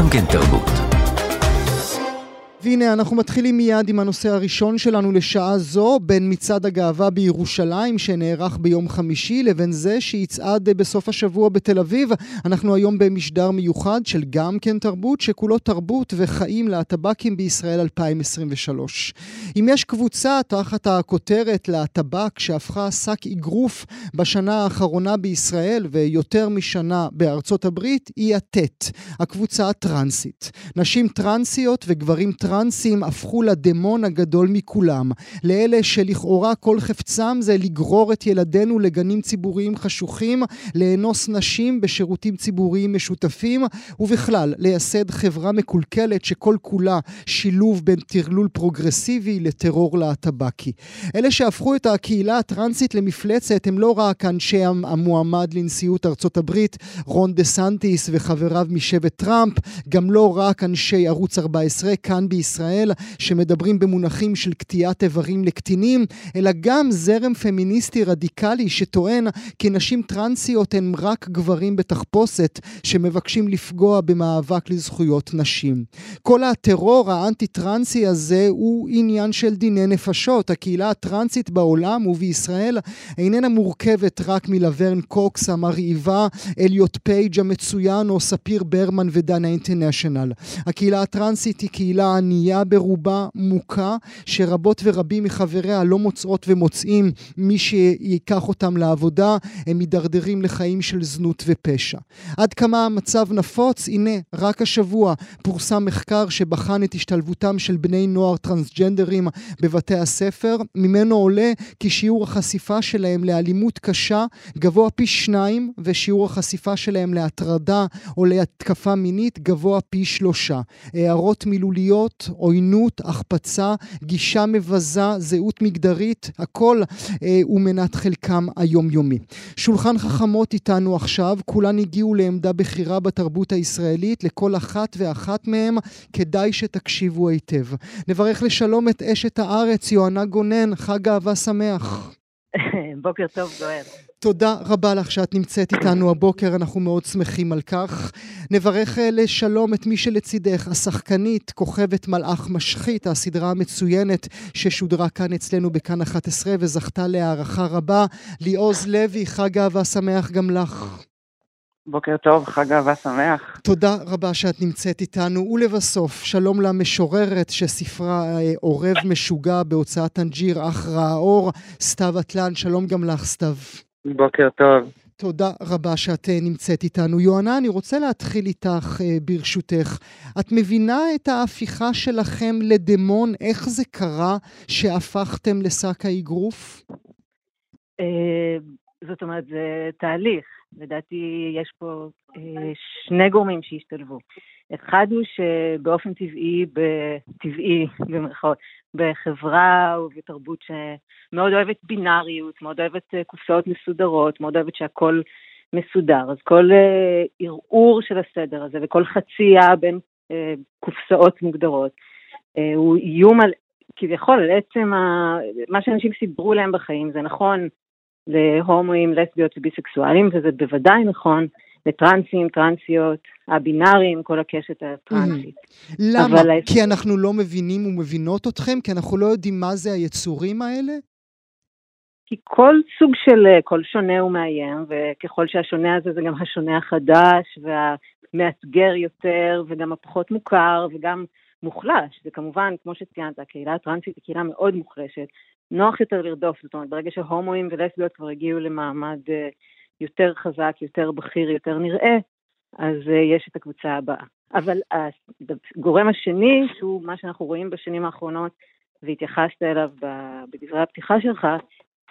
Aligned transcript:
גם 0.00 0.08
כן 0.10 0.24
תרבות. 0.24 0.89
והנה 2.62 2.92
אנחנו 2.92 3.16
מתחילים 3.16 3.56
מיד 3.56 3.88
עם 3.88 4.00
הנושא 4.00 4.28
הראשון 4.28 4.78
שלנו 4.78 5.12
לשעה 5.12 5.58
זו, 5.58 5.98
בין 6.02 6.32
מצעד 6.32 6.66
הגאווה 6.66 7.10
בירושלים 7.10 7.98
שנערך 7.98 8.58
ביום 8.60 8.88
חמישי 8.88 9.42
לבין 9.42 9.72
זה 9.72 10.00
שיצעד 10.00 10.68
בסוף 10.68 11.08
השבוע 11.08 11.48
בתל 11.48 11.78
אביב. 11.78 12.10
אנחנו 12.44 12.74
היום 12.74 12.98
במשדר 12.98 13.50
מיוחד 13.50 14.00
של 14.06 14.24
גם 14.30 14.58
כן 14.58 14.78
תרבות, 14.78 15.20
שכולו 15.20 15.58
תרבות 15.58 16.14
וחיים 16.16 16.68
להטבקים 16.68 17.36
בישראל 17.36 17.80
2023. 17.80 19.14
אם 19.56 19.68
יש 19.70 19.84
קבוצה 19.84 20.40
תחת 20.48 20.86
הכותרת 20.86 21.68
להטבק 21.68 22.38
שהפכה 22.38 22.90
שק 22.90 23.26
אגרוף 23.32 23.86
בשנה 24.14 24.62
האחרונה 24.62 25.16
בישראל 25.16 25.86
ויותר 25.90 26.48
משנה 26.48 27.08
בארצות 27.12 27.64
הברית, 27.64 28.10
היא 28.16 28.36
הטט, 28.36 28.90
הקבוצה 29.20 29.68
הטרנסית. 29.68 30.50
נשים 30.76 31.08
טרנסיות 31.08 31.84
וגברים 31.88 32.32
טרנסיים 32.32 32.49
הטרנסים 32.50 33.02
הפכו 33.02 33.42
לדמון 33.42 34.04
הגדול 34.04 34.48
מכולם, 34.48 35.10
לאלה 35.44 35.82
שלכאורה 35.82 36.54
כל 36.54 36.80
חפצם 36.80 37.38
זה 37.40 37.56
לגרור 37.56 38.12
את 38.12 38.26
ילדינו 38.26 38.78
לגנים 38.78 39.20
ציבוריים 39.20 39.76
חשוכים, 39.76 40.42
לאנוס 40.74 41.28
נשים 41.28 41.80
בשירותים 41.80 42.36
ציבוריים 42.36 42.94
משותפים, 42.94 43.64
ובכלל, 44.00 44.54
לייסד 44.58 45.10
חברה 45.10 45.52
מקולקלת 45.52 46.24
שכל 46.24 46.56
כולה 46.62 46.98
שילוב 47.26 47.84
בין 47.84 48.00
טרלול 48.00 48.48
פרוגרסיבי 48.52 49.40
לטרור 49.40 49.98
להט"בקי. 49.98 50.72
אלה 51.16 51.30
שהפכו 51.30 51.74
את 51.74 51.86
הקהילה 51.86 52.38
הטרנסית 52.38 52.94
למפלצת 52.94 53.66
הם 53.66 53.78
לא 53.78 53.98
רק 53.98 54.24
אנשי 54.24 54.64
המועמד 54.64 55.54
לנשיאות 55.54 56.06
ארצות 56.06 56.36
הברית, 56.36 56.76
רון 57.06 57.34
דה 57.34 57.44
סנטיס 57.44 58.08
וחבריו 58.12 58.66
משבט 58.70 59.16
טראמפ, 59.16 59.54
גם 59.88 60.10
לא 60.10 60.38
רק 60.38 60.64
אנשי 60.64 61.08
ערוץ 61.08 61.38
14 61.38 61.96
כאן 61.96 62.28
בישראל. 62.28 62.39
בישראל 62.40 62.92
שמדברים 63.18 63.78
במונחים 63.78 64.36
של 64.36 64.52
קטיעת 64.52 65.02
איברים 65.02 65.44
לקטינים, 65.44 66.06
אלא 66.36 66.50
גם 66.60 66.90
זרם 66.90 67.34
פמיניסטי 67.34 68.04
רדיקלי 68.04 68.68
שטוען 68.68 69.26
כי 69.58 69.70
נשים 69.70 70.02
טרנסיות 70.02 70.74
הן 70.74 70.92
רק 70.98 71.28
גברים 71.28 71.76
בתחפושת 71.76 72.60
שמבקשים 72.82 73.48
לפגוע 73.48 74.00
במאבק 74.00 74.70
לזכויות 74.70 75.34
נשים. 75.34 75.84
כל 76.22 76.44
הטרור 76.44 77.12
האנטי-טרנסי 77.12 78.06
הזה 78.06 78.46
הוא 78.48 78.88
עניין 78.90 79.32
של 79.32 79.54
דיני 79.54 79.86
נפשות. 79.86 80.50
הקהילה 80.50 80.90
הטרנסית 80.90 81.50
בעולם 81.50 82.06
ובישראל 82.06 82.78
איננה 83.18 83.48
מורכבת 83.48 84.20
רק 84.26 84.48
מלברן 84.48 85.00
קוקס 85.00 85.48
המרהיבה, 85.48 86.28
אליוט 86.60 86.98
פייג' 87.02 87.40
המצוין 87.40 88.10
או 88.10 88.20
ספיר 88.20 88.62
ברמן 88.64 89.08
ודנה 89.12 89.48
אינטרנשיונל. 89.48 90.32
הקהילה 90.66 91.02
הטרנסית 91.02 91.60
היא 91.60 91.70
קהילה 91.70 92.16
ענייה 92.30 92.64
ברובה, 92.64 93.28
מוכה, 93.34 93.96
שרבות 94.26 94.80
ורבים 94.84 95.24
מחבריה 95.24 95.84
לא 95.84 95.98
מוצאות 95.98 96.46
ומוצאים 96.48 97.12
מי 97.36 97.58
שיקח 97.58 98.48
אותם 98.48 98.76
לעבודה, 98.76 99.36
הם 99.66 99.78
מידרדרים 99.78 100.42
לחיים 100.42 100.82
של 100.82 101.02
זנות 101.02 101.44
ופשע. 101.46 101.98
עד 102.36 102.54
כמה 102.54 102.86
המצב 102.86 103.32
נפוץ? 103.32 103.88
הנה, 103.88 104.10
רק 104.34 104.62
השבוע 104.62 105.14
פורסם 105.42 105.84
מחקר 105.84 106.28
שבחן 106.28 106.82
את 106.82 106.94
השתלבותם 106.94 107.58
של 107.58 107.76
בני 107.76 108.06
נוער 108.06 108.36
טרנסג'נדרים 108.36 109.28
בבתי 109.62 109.94
הספר. 109.94 110.56
ממנו 110.74 111.16
עולה 111.16 111.52
כי 111.80 111.90
שיעור 111.90 112.24
החשיפה 112.24 112.82
שלהם 112.82 113.24
לאלימות 113.24 113.78
קשה 113.78 114.26
גבוה 114.58 114.90
פי 114.90 115.06
שניים, 115.06 115.72
ושיעור 115.78 116.24
החשיפה 116.24 116.76
שלהם 116.76 117.14
להטרדה 117.14 117.86
או 118.16 118.24
להתקפה 118.24 118.94
מינית 118.94 119.38
גבוה 119.38 119.80
פי 119.80 120.04
שלושה. 120.04 120.60
הערות 120.94 121.46
מילוליות 121.46 122.19
עוינות, 122.28 123.00
החפצה, 123.04 123.74
גישה 124.04 124.46
מבזה, 124.46 125.18
זהות 125.18 125.62
מגדרית, 125.62 126.30
הכל 126.38 126.82
אה, 127.22 127.40
הוא 127.42 127.60
מנת 127.60 127.94
חלקם 127.94 128.46
היומיומי. 128.56 129.18
שולחן 129.56 129.98
חכמות 129.98 130.52
איתנו 130.52 130.96
עכשיו, 130.96 131.38
כולן 131.44 131.78
הגיעו 131.78 132.14
לעמדה 132.14 132.52
בכירה 132.52 133.00
בתרבות 133.00 133.52
הישראלית, 133.52 134.24
לכל 134.24 134.56
אחת 134.56 134.96
ואחת 134.98 135.46
מהם 135.46 135.76
כדאי 136.12 136.52
שתקשיבו 136.52 137.28
היטב. 137.28 137.66
נברך 138.08 138.42
לשלום 138.42 138.88
את 138.88 139.02
אשת 139.02 139.38
הארץ, 139.38 139.92
יוהנה 139.92 140.24
גונן, 140.24 140.74
חג 140.74 141.08
אהבה 141.08 141.36
שמח. 141.36 142.14
בוקר 143.02 143.26
טוב, 143.34 143.54
גואל. 143.60 144.09
תודה 144.22 144.54
רבה 144.66 144.94
לך 144.94 145.10
שאת 145.10 145.34
נמצאת 145.34 145.72
איתנו 145.72 146.10
הבוקר, 146.10 146.56
אנחנו 146.56 146.80
מאוד 146.80 147.04
שמחים 147.04 147.52
על 147.52 147.60
כך. 147.60 148.12
נברך 148.50 148.98
אה, 148.98 149.08
לשלום 149.12 149.74
את 149.74 149.86
מי 149.86 149.96
שלצידך, 149.96 150.68
השחקנית, 150.68 151.50
כוכבת 151.50 152.08
מלאך 152.08 152.48
משחית, 152.50 153.06
הסדרה 153.06 153.50
המצוינת 153.50 154.28
ששודרה 154.54 155.08
כאן 155.08 155.32
אצלנו 155.32 155.70
בכאן 155.70 156.02
11 156.02 156.54
וזכתה 156.60 157.06
להערכה 157.06 157.66
רבה. 157.66 158.06
ליעוז 158.40 158.86
לוי, 158.86 159.26
חג 159.26 159.58
אהבה 159.58 159.84
שמח 159.84 160.30
גם 160.30 160.50
לך. 160.50 161.02
בוקר 161.86 162.16
טוב, 162.16 162.44
חג 162.44 162.72
אהבה 162.72 162.94
שמח. 162.94 163.60
תודה 163.64 163.96
רבה 164.06 164.34
שאת 164.34 164.60
נמצאת 164.60 165.00
איתנו. 165.00 165.40
ולבסוף, 165.52 166.22
שלום 166.22 166.60
למשוררת 166.60 167.50
שספרה 167.50 168.38
אה, 168.38 168.52
עורב 168.60 168.96
משוגע 169.04 169.62
בהוצאת 169.62 170.12
טנג'יר, 170.12 170.68
אח 170.68 170.86
רע 170.88 171.08
האור, 171.08 171.52
סתיו 171.80 172.20
אטלן, 172.20 172.54
שלום 172.54 172.86
גם 172.86 173.04
לך, 173.04 173.24
סתיו. 173.24 173.54
בוקר 174.04 174.48
טוב. 174.50 174.92
תודה 175.16 175.50
רבה 175.62 175.96
שאת 175.96 176.28
אה, 176.28 176.38
נמצאת 176.42 176.82
איתנו. 176.82 177.20
יוהנה, 177.20 177.58
אני 177.58 177.68
רוצה 177.68 177.98
להתחיל 177.98 178.46
איתך 178.46 179.00
אה, 179.00 179.18
ברשותך. 179.24 179.98
את 180.40 180.52
מבינה 180.52 181.00
את 181.14 181.28
ההפיכה 181.28 181.94
שלכם 181.94 182.54
לדמון? 182.62 183.32
איך 183.40 183.68
זה 183.68 183.82
קרה 183.90 184.36
שהפכתם 184.68 185.62
לשק 185.62 186.04
האגרוף? 186.04 186.82
זאת 189.04 189.22
אומרת, 189.22 189.46
זה 189.46 189.90
תהליך. 189.98 190.46
לדעתי 190.78 191.52
יש 191.56 191.72
פה 191.78 192.08
אה, 192.36 192.72
שני 193.06 193.30
גורמים 193.30 193.62
שהשתלבו. 193.62 194.18
אחד 194.74 195.06
הוא 195.10 195.22
שבאופן 195.24 196.14
טבעי, 196.14 196.66
טבעי 197.40 197.86
במרכאות, 198.00 198.58
בחברה 198.94 199.96
ובתרבות 200.00 200.58
שמאוד 200.62 201.52
אוהבת 201.52 201.76
בינאריות, 201.82 202.62
מאוד 202.62 202.80
אוהבת 202.80 203.14
אה, 203.14 203.24
קופסאות 203.24 203.66
מסודרות, 203.66 204.40
מאוד 204.40 204.56
אוהבת 204.56 204.74
שהכל 204.74 205.20
מסודר. 205.72 206.30
אז 206.30 206.36
כל 206.44 206.70
אה, 206.72 207.24
ערעור 207.40 208.02
של 208.02 208.18
הסדר 208.18 208.62
הזה 208.64 208.78
וכל 208.82 209.04
חצייה 209.04 209.76
בין 209.76 209.98
קופסאות 210.80 211.42
מוגדרות 211.42 211.92
הוא 212.76 212.96
איום 212.96 213.40
על, 213.40 213.50
כביכול, 213.96 214.38
על 214.38 214.50
עצם 214.50 214.92
ה... 214.92 215.38
מה 215.68 215.82
שאנשים 215.82 216.10
סידרו 216.18 216.54
להם 216.54 216.72
בחיים, 216.72 217.12
זה 217.12 217.22
נכון 217.22 217.68
להומואים, 218.26 219.12
לסביות 219.12 219.58
וביסקסואלים, 219.58 220.28
וזה 220.32 220.50
בוודאי 220.56 221.04
נכון 221.04 221.46
לטרנסים, 221.86 222.48
טרנסיות, 222.48 223.20
הבינאריים, 223.48 224.22
כל 224.22 224.38
הקשת 224.38 224.82
הטרנסית. 224.82 225.54
למה? 225.98 226.40
אבל... 226.40 226.60
כי 226.66 226.82
אנחנו 226.84 227.16
לא 227.16 227.32
מבינים 227.32 227.86
ומבינות 227.86 228.46
אתכם? 228.46 228.80
כי 228.84 228.92
אנחנו 228.92 229.16
לא 229.18 229.26
יודעים 229.26 229.60
מה 229.60 229.76
זה 229.76 229.92
היצורים 229.92 230.62
האלה? 230.62 230.92
כי 232.26 232.36
כל 232.44 232.74
סוג 232.98 233.12
של, 233.24 233.46
כל 233.64 233.82
שונה 233.82 234.20
הוא 234.20 234.32
מאיים, 234.32 234.86
וככל 234.88 235.46
שהשונה 235.48 235.96
הזה 235.96 236.12
זה 236.12 236.20
גם 236.26 236.34
השונה 236.42 236.78
החדש, 236.78 237.58
והמאתגר 237.62 238.94
יותר, 238.96 239.64
וגם 239.68 239.92
הפחות 239.92 240.30
מוכר, 240.30 240.86
וגם 240.94 241.24
מוחלש. 241.62 242.20
זה 242.24 242.30
כמובן, 242.30 242.74
כמו 242.82 242.94
שציינת, 242.94 243.38
הקהילה 243.38 243.74
הטרנסית 243.74 244.16
היא 244.16 244.24
קהילה 244.24 244.42
מאוד 244.42 244.74
מוחלשת, 244.74 245.26
נוח 245.70 246.00
יותר 246.00 246.22
לרדוף, 246.22 246.62
זאת 246.62 246.74
אומרת, 246.74 246.88
ברגע 246.88 247.10
שהומואים 247.10 247.68
ולסביות 247.70 248.12
כבר 248.12 248.28
הגיעו 248.28 248.60
למעמד 248.60 249.18
אה, 249.28 249.48
יותר 250.00 250.32
חזק, 250.34 250.76
יותר 250.80 251.10
בכיר, 251.12 251.50
יותר 251.50 251.78
נראה, 251.78 252.16
אז 252.78 252.96
אה, 253.08 253.16
יש 253.36 253.48
את 253.50 253.56
הקבוצה 253.56 253.92
הבאה. 253.92 254.24
אבל 254.54 254.78
הגורם 255.76 256.08
השני, 256.08 256.66
שהוא 256.78 257.02
מה 257.02 257.16
שאנחנו 257.16 257.46
רואים 257.46 257.70
בשנים 257.70 258.04
האחרונות, 258.04 258.52
והתייחסת 259.02 259.62
אליו 259.62 259.90
בדברי 260.52 260.80
הפתיחה 260.80 261.20
שלך, 261.20 261.46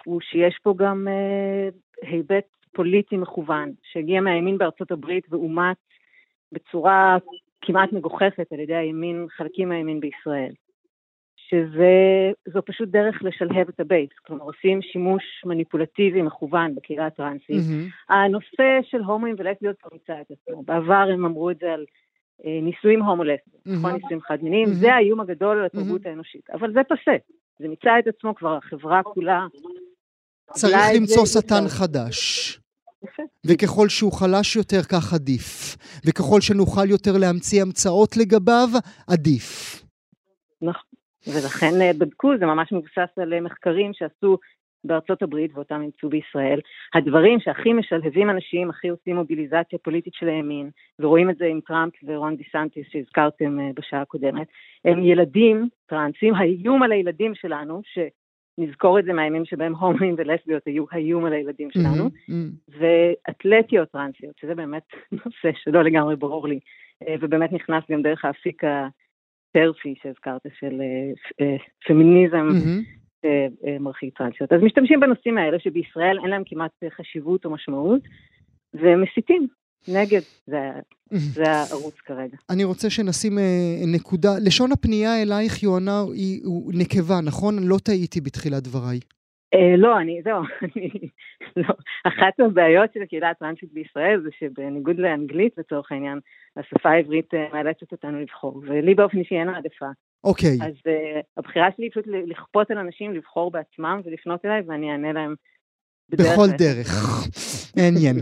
הוא 0.04 0.20
שיש 0.20 0.58
פה 0.62 0.74
גם 0.76 1.08
אה, 1.08 1.68
היבט 2.08 2.46
פוליטי 2.72 3.16
מכוון, 3.16 3.72
שהגיע 3.82 4.20
מהימין 4.20 4.58
בארצות 4.58 4.90
הברית 4.90 5.26
ואומץ 5.30 5.76
בצורה 6.52 7.16
כמעט 7.60 7.92
מגוחכת 7.92 8.52
על 8.52 8.60
ידי 8.60 8.76
הימין, 8.76 9.26
חלקים 9.30 9.68
מהימין 9.68 10.00
בישראל. 10.00 10.52
שזו 11.50 12.62
פשוט 12.66 12.88
דרך 12.88 13.22
לשלהב 13.22 13.68
את 13.68 13.80
הבייס, 13.80 14.10
כלומר 14.26 14.44
עושים 14.44 14.82
שימוש 14.82 15.22
מניפולטיבי 15.44 16.22
מכוון 16.22 16.74
בקהילה 16.74 17.06
הטרנסית. 17.06 17.50
Mm-hmm. 17.50 18.14
הנושא 18.14 18.68
של 18.82 19.02
הומואים 19.02 19.34
ולסביות 19.38 19.76
כבר 19.80 19.90
נמצא 19.92 20.20
את 20.20 20.30
עצמו, 20.30 20.62
בעבר 20.62 21.06
הם 21.12 21.24
אמרו 21.24 21.50
את 21.50 21.58
זה 21.60 21.72
על 21.72 21.84
אה, 22.44 22.58
נישואים 22.62 23.02
הומו-לסביים, 23.02 23.62
mm-hmm. 23.66 23.78
נכון 23.78 23.92
נישואים 23.92 24.20
חד 24.20 24.38
מיניים, 24.42 24.68
mm-hmm. 24.68 24.80
זה 24.80 24.94
האיום 24.94 25.20
הגדול 25.20 25.58
על 25.58 25.66
התרבות 25.66 26.06
mm-hmm. 26.06 26.08
האנושית, 26.08 26.50
אבל 26.50 26.72
זה 26.72 26.80
פסה, 26.84 27.16
זה 27.58 27.68
נמצא 27.68 27.90
את 27.98 28.06
עצמו 28.06 28.34
כבר, 28.34 28.56
החברה 28.56 29.02
כולה... 29.02 29.46
צריך 30.52 30.76
למצוא 30.96 31.26
שטן 31.26 31.68
חדש. 31.68 32.60
וככל 33.46 33.88
שהוא 33.88 34.12
חלש 34.12 34.56
יותר, 34.56 34.82
כך 34.82 35.14
עדיף. 35.14 35.76
וככל 36.06 36.40
שנוכל 36.40 36.90
יותר 36.90 37.10
להמציא 37.18 37.62
המצאות 37.62 38.16
לגביו, 38.16 38.68
עדיף. 39.08 39.82
נכון. 40.62 40.90
ולכן 41.26 41.80
אה, 41.80 41.90
בדקו, 41.98 42.32
זה 42.38 42.46
ממש 42.46 42.72
מבוסס 42.72 43.18
על 43.18 43.32
אה, 43.32 43.40
מחקרים 43.40 43.92
שעשו 43.92 44.38
בארצות 44.84 45.22
הברית 45.22 45.50
ואותם 45.54 45.82
אימצו 45.82 46.08
בישראל. 46.08 46.60
הדברים 46.94 47.40
שהכי 47.40 47.72
משלהבים 47.72 48.30
אנשים, 48.30 48.70
הכי 48.70 48.88
עושים 48.88 49.16
מוביליזציה 49.16 49.78
פוליטית 49.82 50.14
של 50.14 50.28
הימין, 50.28 50.70
ורואים 50.98 51.30
את 51.30 51.36
זה 51.36 51.44
עם 51.44 51.60
טראמפ 51.66 51.92
ורון 52.06 52.36
דיסנטיס 52.36 52.86
שהזכרתם 52.90 53.60
אה, 53.60 53.70
בשעה 53.74 54.00
הקודמת, 54.02 54.46
הם 54.84 55.02
ילדים 55.02 55.68
טרנסים, 55.86 56.34
האיום 56.34 56.82
על 56.82 56.92
הילדים 56.92 57.34
שלנו, 57.34 57.82
שנזכור 57.84 58.98
את 58.98 59.04
זה 59.04 59.12
מהימים 59.12 59.44
שבהם 59.44 59.74
הומואים 59.74 60.14
ולסביות 60.18 60.62
היו 60.66 60.84
האיום 60.92 61.24
על 61.24 61.32
הילדים 61.32 61.70
שלנו, 61.70 62.06
mm-hmm, 62.06 62.30
mm-hmm. 62.30 62.78
ואתלטיות 62.78 63.90
טרנסיות, 63.90 64.38
שזה 64.40 64.54
באמת 64.54 64.82
נושא 65.12 65.58
שלא 65.62 65.84
לגמרי 65.84 66.16
ברור 66.16 66.48
לי, 66.48 66.58
ובאמת 67.20 67.52
נכנס 67.52 67.84
גם 67.90 68.02
דרך 68.02 68.24
האפיק 68.24 68.62
טרפי 69.52 69.94
שהזכרת 70.02 70.42
של 70.60 70.80
אה, 70.80 71.12
אה, 71.40 71.56
פמיניזם 71.88 72.48
mm-hmm. 72.50 73.26
מרחיק 73.80 74.18
טרנסיות. 74.18 74.52
אז 74.52 74.60
משתמשים 74.62 75.00
בנושאים 75.00 75.38
האלה 75.38 75.58
שבישראל 75.60 76.18
אין 76.22 76.30
להם 76.30 76.42
כמעט 76.46 76.70
חשיבות 76.96 77.44
או 77.44 77.50
משמעות, 77.50 78.00
ומסיתים 78.74 79.46
נגד, 79.88 80.20
זה, 80.46 80.70
זה 81.10 81.50
הערוץ 81.50 81.94
כרגע. 81.94 82.36
אני 82.50 82.64
רוצה 82.64 82.90
שנשים 82.90 83.38
נקודה, 83.86 84.30
לשון 84.44 84.72
הפנייה 84.72 85.22
אלייך, 85.22 85.62
יואנה, 85.62 86.02
היא 86.14 86.42
נקבה, 86.68 87.20
נכון? 87.20 87.68
לא 87.68 87.78
טעיתי 87.78 88.20
בתחילת 88.20 88.62
דבריי. 88.62 89.00
אה, 89.54 89.76
לא, 89.76 90.00
אני, 90.00 90.22
זהו, 90.24 90.42
אני, 90.64 90.90
לא. 91.56 91.74
אחת 92.04 92.40
הבעיות 92.40 92.92
של 92.94 93.02
הקהילה 93.02 93.30
הטרנסית 93.30 93.72
בישראל 93.72 94.20
זה 94.22 94.28
שבניגוד 94.38 94.98
לאנגלית 94.98 95.58
לצורך 95.58 95.92
העניין, 95.92 96.18
השפה 96.56 96.90
העברית 96.90 97.34
אה, 97.34 97.46
מאלצת 97.52 97.92
אותנו 97.92 98.20
לבחור, 98.20 98.62
ולי 98.66 98.94
באופן 98.94 99.18
אישי 99.18 99.34
אין 99.34 99.48
העדפה. 99.48 99.86
אוקיי. 100.24 100.58
אז 100.62 100.74
uh, 100.74 101.22
הבחירה 101.36 101.68
שלי 101.76 101.84
היא 101.84 101.90
פשוט 101.90 102.04
לכפות 102.06 102.70
על 102.70 102.78
אנשים 102.78 103.14
לבחור 103.14 103.50
בעצמם 103.50 104.00
ולפנות 104.04 104.44
אליי 104.44 104.62
ואני 104.66 104.92
אענה 104.92 105.12
להם 105.12 105.34
בכל 106.12 106.50
דרך, 106.50 107.28
מעניין. 107.76 108.20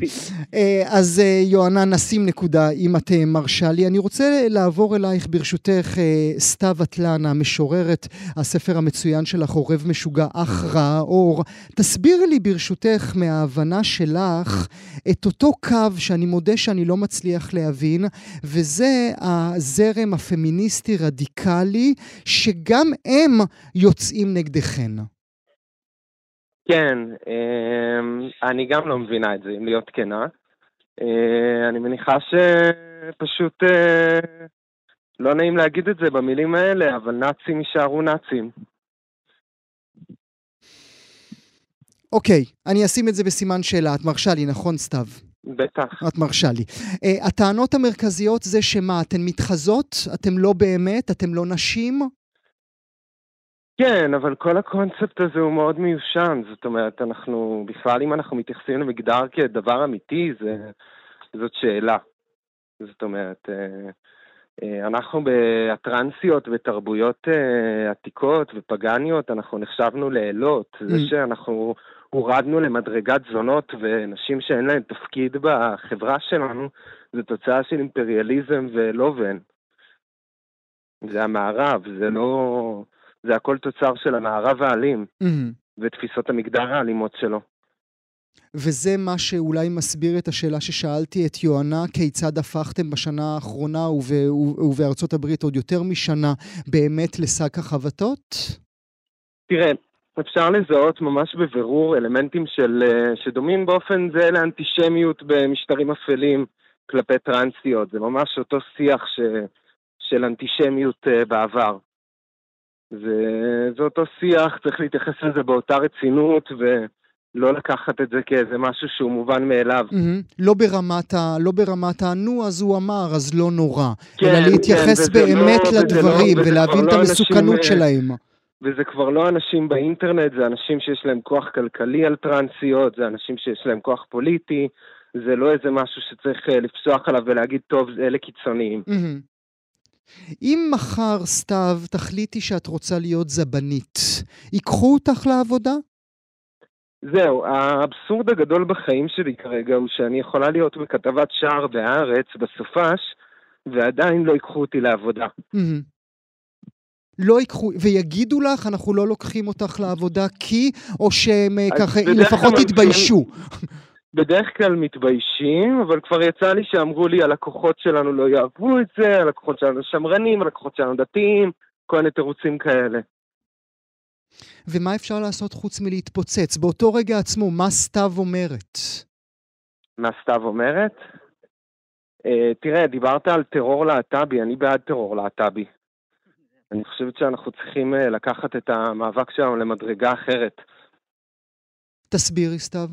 אה, 0.55 0.83
אז 0.87 1.21
אה, 1.21 1.43
יואנה, 1.45 1.85
נשים 1.85 2.27
נקודה, 2.27 2.71
אם 2.71 2.97
את 2.97 3.13
אה, 3.13 3.25
מרשה 3.25 3.73
לי. 3.73 3.87
אני 3.87 3.99
רוצה 3.99 4.47
לעבור 4.49 4.97
אלייך, 4.97 5.27
ברשותך, 5.31 5.99
סתיו 6.39 6.77
אטלן, 6.83 7.27
המשוררת, 7.27 8.09
הספר 8.37 8.79
המצוין 8.79 9.25
שלך, 9.25 9.51
עורב 9.51 9.85
משוגע, 9.87 10.27
אך 10.35 10.65
רע 10.65 11.01
אור. 11.01 11.45
תסבירי 11.75 12.27
לי, 12.27 12.39
ברשותך, 12.39 13.13
מההבנה 13.15 13.85
שלך, 13.85 14.67
את 15.11 15.27
אותו 15.27 15.53
קו 15.61 15.91
שאני 15.97 16.27
מודה 16.27 16.57
שאני 16.57 16.85
לא 16.85 16.97
מצליח 16.97 17.55
להבין, 17.55 18.05
וזה 18.45 19.11
הזרם 19.19 20.15
הפמיניסטי-רדיקלי, 20.15 21.95
שגם 22.25 22.93
הם 23.05 23.39
יוצאים 23.75 24.35
נגדכן. 24.35 24.93
כן, 26.71 26.99
אמ, 27.27 28.29
אני 28.43 28.67
גם 28.67 28.89
לא 28.89 28.99
מבינה 28.99 29.35
את 29.35 29.43
זה, 29.43 29.51
אם 29.51 29.65
להיות 29.65 29.91
כנה. 29.93 30.27
אה, 31.01 31.69
אני 31.69 31.79
מניחה 31.79 32.17
שפשוט 32.21 33.63
אה, 33.63 34.19
לא 35.21 35.35
נעים 35.35 35.57
להגיד 35.57 35.89
את 35.89 35.97
זה 35.97 36.11
במילים 36.11 36.55
האלה, 36.55 36.97
אבל 36.97 37.15
נאצים 37.15 37.61
יישארו 37.61 38.03
נאצים. 38.03 38.51
אוקיי, 42.13 42.45
אני 42.67 42.85
אשים 42.85 43.09
את 43.09 43.15
זה 43.15 43.25
בסימן 43.25 43.63
שאלה. 43.63 43.95
את 43.95 44.05
מרשה 44.05 44.35
לי, 44.35 44.47
נכון, 44.47 44.77
סתיו? 44.77 45.07
בטח. 45.45 46.03
את 46.09 46.19
מרשה 46.19 46.49
לי. 46.53 46.65
Uh, 46.95 47.27
הטענות 47.27 47.75
המרכזיות 47.75 48.43
זה 48.43 48.63
שמה, 48.63 49.01
אתן 49.01 49.21
מתחזות? 49.21 49.97
אתם 50.15 50.39
לא 50.39 50.53
באמת? 50.53 51.11
אתם 51.11 51.35
לא 51.35 51.47
נשים? 51.47 52.09
כן, 53.81 54.15
אבל 54.15 54.35
כל 54.35 54.57
הקונספט 54.57 55.21
הזה 55.21 55.41
הוא 55.41 55.53
מאוד 55.53 55.79
מיושן. 55.79 56.43
זאת 56.51 56.65
אומרת, 56.65 57.03
אנחנו, 57.03 57.65
בכלל 57.69 58.03
אם 58.03 58.13
אנחנו 58.13 58.37
מתייחסים 58.37 58.81
למגדר 58.81 59.29
כדבר 59.33 59.85
אמיתי, 59.85 60.33
זה, 60.41 60.71
זאת 61.37 61.55
שאלה. 61.55 61.97
זאת 62.81 63.03
אומרת, 63.03 63.49
אה, 63.49 63.91
אה, 64.63 64.87
אנחנו 64.87 65.25
בטרנסיות, 65.25 66.49
בתרבויות 66.49 67.29
אה, 67.29 67.91
עתיקות 67.91 68.53
ופגניות, 68.55 69.31
אנחנו 69.31 69.59
נחשבנו 69.59 70.11
לאלות. 70.11 70.77
Mm. 70.81 70.85
זה 70.85 70.99
שאנחנו 71.09 71.75
הורדנו 72.11 72.61
למדרגת 72.61 73.21
זונות 73.33 73.73
ונשים 73.81 74.41
שאין 74.41 74.67
להן 74.67 74.83
תפקיד 74.83 75.37
בחברה 75.41 76.17
שלנו, 76.21 76.69
זה 77.13 77.23
תוצאה 77.23 77.63
של 77.63 77.77
אימפריאליזם 77.77 78.67
ולובן. 78.73 79.39
זה 81.11 81.23
המערב, 81.23 81.83
זה 81.99 82.11
לא... 82.11 82.85
זה 83.27 83.37
הכל 83.37 83.59
תוצר 83.59 83.95
של 83.95 84.15
המערב 84.15 84.63
האלים, 84.63 85.07
mm-hmm. 85.23 85.53
ותפיסות 85.79 86.31
המגדר 86.31 86.75
האלימות 86.75 87.13
שלו. 87.21 87.41
וזה 88.55 88.91
מה 88.99 89.19
שאולי 89.19 89.69
מסביר 89.69 90.19
את 90.19 90.29
השאלה 90.29 90.61
ששאלתי 90.61 91.27
את 91.27 91.45
יואנה, 91.45 91.83
כיצד 91.95 92.39
הפכתם 92.39 92.91
בשנה 92.91 93.35
האחרונה 93.35 93.91
וב, 93.91 94.11
ובארצות 94.59 95.13
הברית 95.13 95.43
עוד 95.43 95.57
יותר 95.57 95.83
משנה 95.83 96.33
באמת 96.67 97.19
לשק 97.19 97.59
החבטות? 97.59 98.37
תראה, 99.49 99.73
אפשר 100.21 100.51
לזהות 100.51 101.01
ממש 101.01 101.35
בבירור 101.35 101.97
אלמנטים 101.97 102.45
של, 102.47 102.83
אה, 102.83 103.17
שדומים 103.17 103.67
באופן 103.67 104.09
זה 104.11 104.31
לאנטישמיות 104.31 105.23
במשטרים 105.23 105.91
אפלים 105.91 106.47
כלפי 106.91 107.19
טרנסיות. 107.19 107.91
זה 107.91 108.01
ממש 108.01 108.39
אותו 108.39 108.59
שיח 108.77 109.07
ש, 109.07 109.21
של 109.99 110.25
אנטישמיות 110.25 111.07
אה, 111.07 111.25
בעבר. 112.91 113.03
וזה 113.73 113.83
אותו 113.83 114.03
שיח, 114.21 114.59
צריך 114.63 114.81
להתייחס 114.81 115.15
לזה 115.23 115.43
באותה 115.43 115.77
רצינות 115.77 116.49
ולא 116.59 117.53
לקחת 117.53 118.01
את 118.01 118.09
זה 118.11 118.23
כאיזה 118.27 118.59
משהו 118.59 118.89
שהוא 118.97 119.11
מובן 119.11 119.49
מאליו. 119.49 119.87
Mm-hmm. 119.91 120.35
לא, 120.39 120.55
ברמת 120.55 121.15
ה... 121.15 121.37
לא 121.41 121.51
ברמת 121.53 122.03
ה... 122.03 122.15
נו, 122.15 122.47
אז 122.47 122.61
הוא 122.63 122.77
אמר, 122.77 123.07
אז 123.15 123.35
לא 123.35 123.51
נורא. 123.51 123.89
כן, 124.17 124.27
אלא 124.27 124.47
להתייחס 124.51 125.09
כן, 125.09 125.13
באמת 125.13 125.61
לא, 125.65 125.81
לדברים 125.81 126.39
לא, 126.39 126.43
ולהבין 126.43 126.85
את 126.89 126.93
לא 126.93 126.99
המסוכנות 126.99 127.59
אנשים, 127.59 127.77
שלהם. 127.77 128.11
וזה 128.63 128.85
כבר 128.85 129.11
לא 129.11 129.29
אנשים 129.29 129.69
באינטרנט, 129.69 130.33
זה 130.39 130.47
אנשים 130.47 130.81
שיש 130.81 131.03
להם 131.05 131.21
כוח 131.21 131.49
כלכלי 131.55 132.05
על 132.07 132.17
טרנסיות, 132.17 132.95
זה 132.97 133.07
אנשים 133.07 133.37
שיש 133.39 133.63
להם 133.67 133.81
כוח 133.81 134.07
פוליטי, 134.11 134.69
זה 135.15 135.37
לא 135.37 135.53
איזה 135.53 135.71
משהו 135.71 136.03
שצריך 136.11 136.49
אה, 136.49 136.61
לפסוח 136.61 137.09
עליו 137.09 137.23
ולהגיד, 137.27 137.61
טוב, 137.67 137.89
אלה 137.99 138.19
קיצוניים. 138.19 138.83
Mm-hmm. 138.89 139.38
אם 140.43 140.71
מחר, 140.75 141.19
סתיו, 141.25 141.79
תחליטי 141.91 142.41
שאת 142.41 142.67
רוצה 142.67 142.99
להיות 142.99 143.29
זבנית, 143.29 143.99
ייקחו 144.53 144.95
אותך 144.95 145.27
לעבודה? 145.27 145.75
זהו, 147.03 147.45
האבסורד 147.47 148.31
הגדול 148.31 148.65
בחיים 148.65 149.07
שלי 149.09 149.37
כרגע 149.37 149.75
הוא 149.75 149.89
שאני 149.91 150.21
יכולה 150.21 150.51
להיות 150.51 150.77
בכתבת 150.77 151.29
שער 151.31 151.67
בהארץ, 151.67 152.27
בסופש, 152.37 153.01
ועדיין 153.67 154.23
לא 154.23 154.33
ייקחו 154.33 154.61
אותי 154.61 154.81
לעבודה. 154.81 155.27
Mm-hmm. 155.27 155.83
לא 157.19 157.41
ייקחו, 157.41 157.71
ויגידו 157.81 158.41
לך, 158.41 158.67
אנחנו 158.67 158.95
לא 158.95 159.09
לוקחים 159.09 159.49
אותך 159.49 159.81
לעבודה 159.81 160.27
כי, 160.41 160.71
או 161.01 161.11
שהם 161.11 161.59
אה, 161.59 161.69
ככה 161.79 162.01
לפחות 162.07 162.59
יתביישו. 162.59 163.27
בדרך 164.15 164.57
כלל 164.57 164.73
מתביישים, 164.77 165.81
אבל 165.87 166.01
כבר 166.01 166.23
יצא 166.23 166.53
לי 166.53 166.63
שאמרו 166.65 167.09
לי, 167.09 167.23
הלקוחות 167.23 167.79
שלנו 167.79 168.13
לא 168.13 168.29
יאהבו 168.29 168.81
את 168.81 168.87
זה, 168.99 169.21
הלקוחות 169.21 169.59
שלנו 169.59 169.81
שמרנים, 169.83 170.43
הלקוחות 170.43 170.77
שלנו 170.77 170.97
דתיים, 170.97 171.53
כל 171.87 171.97
מיני 171.97 172.11
תירוצים 172.11 172.59
כאלה. 172.59 172.99
ומה 174.69 174.95
אפשר 174.95 175.21
לעשות 175.21 175.53
חוץ 175.53 175.81
מלהתפוצץ? 175.81 176.57
באותו 176.57 176.93
רגע 176.93 177.19
עצמו, 177.19 177.51
מה 177.51 177.71
סתיו 177.71 178.13
אומרת? 178.19 178.79
מה 179.99 180.09
סתיו 180.23 180.45
אומרת? 180.45 180.95
Uh, 182.27 182.55
תראה, 182.61 182.87
דיברת 182.87 183.29
על 183.29 183.45
טרור 183.45 183.87
להט"בי, 183.87 184.43
אני 184.43 184.57
בעד 184.57 184.81
טרור 184.81 185.17
להט"בי. 185.17 185.65
אני 186.73 186.85
חושבת 186.85 187.17
שאנחנו 187.19 187.53
צריכים 187.53 187.95
uh, 187.95 187.97
לקחת 187.97 188.57
את 188.57 188.71
המאבק 188.71 189.31
שלנו 189.31 189.57
למדרגה 189.57 190.13
אחרת. 190.13 190.61
תסבירי, 192.09 192.59
סתיו. 192.59 192.89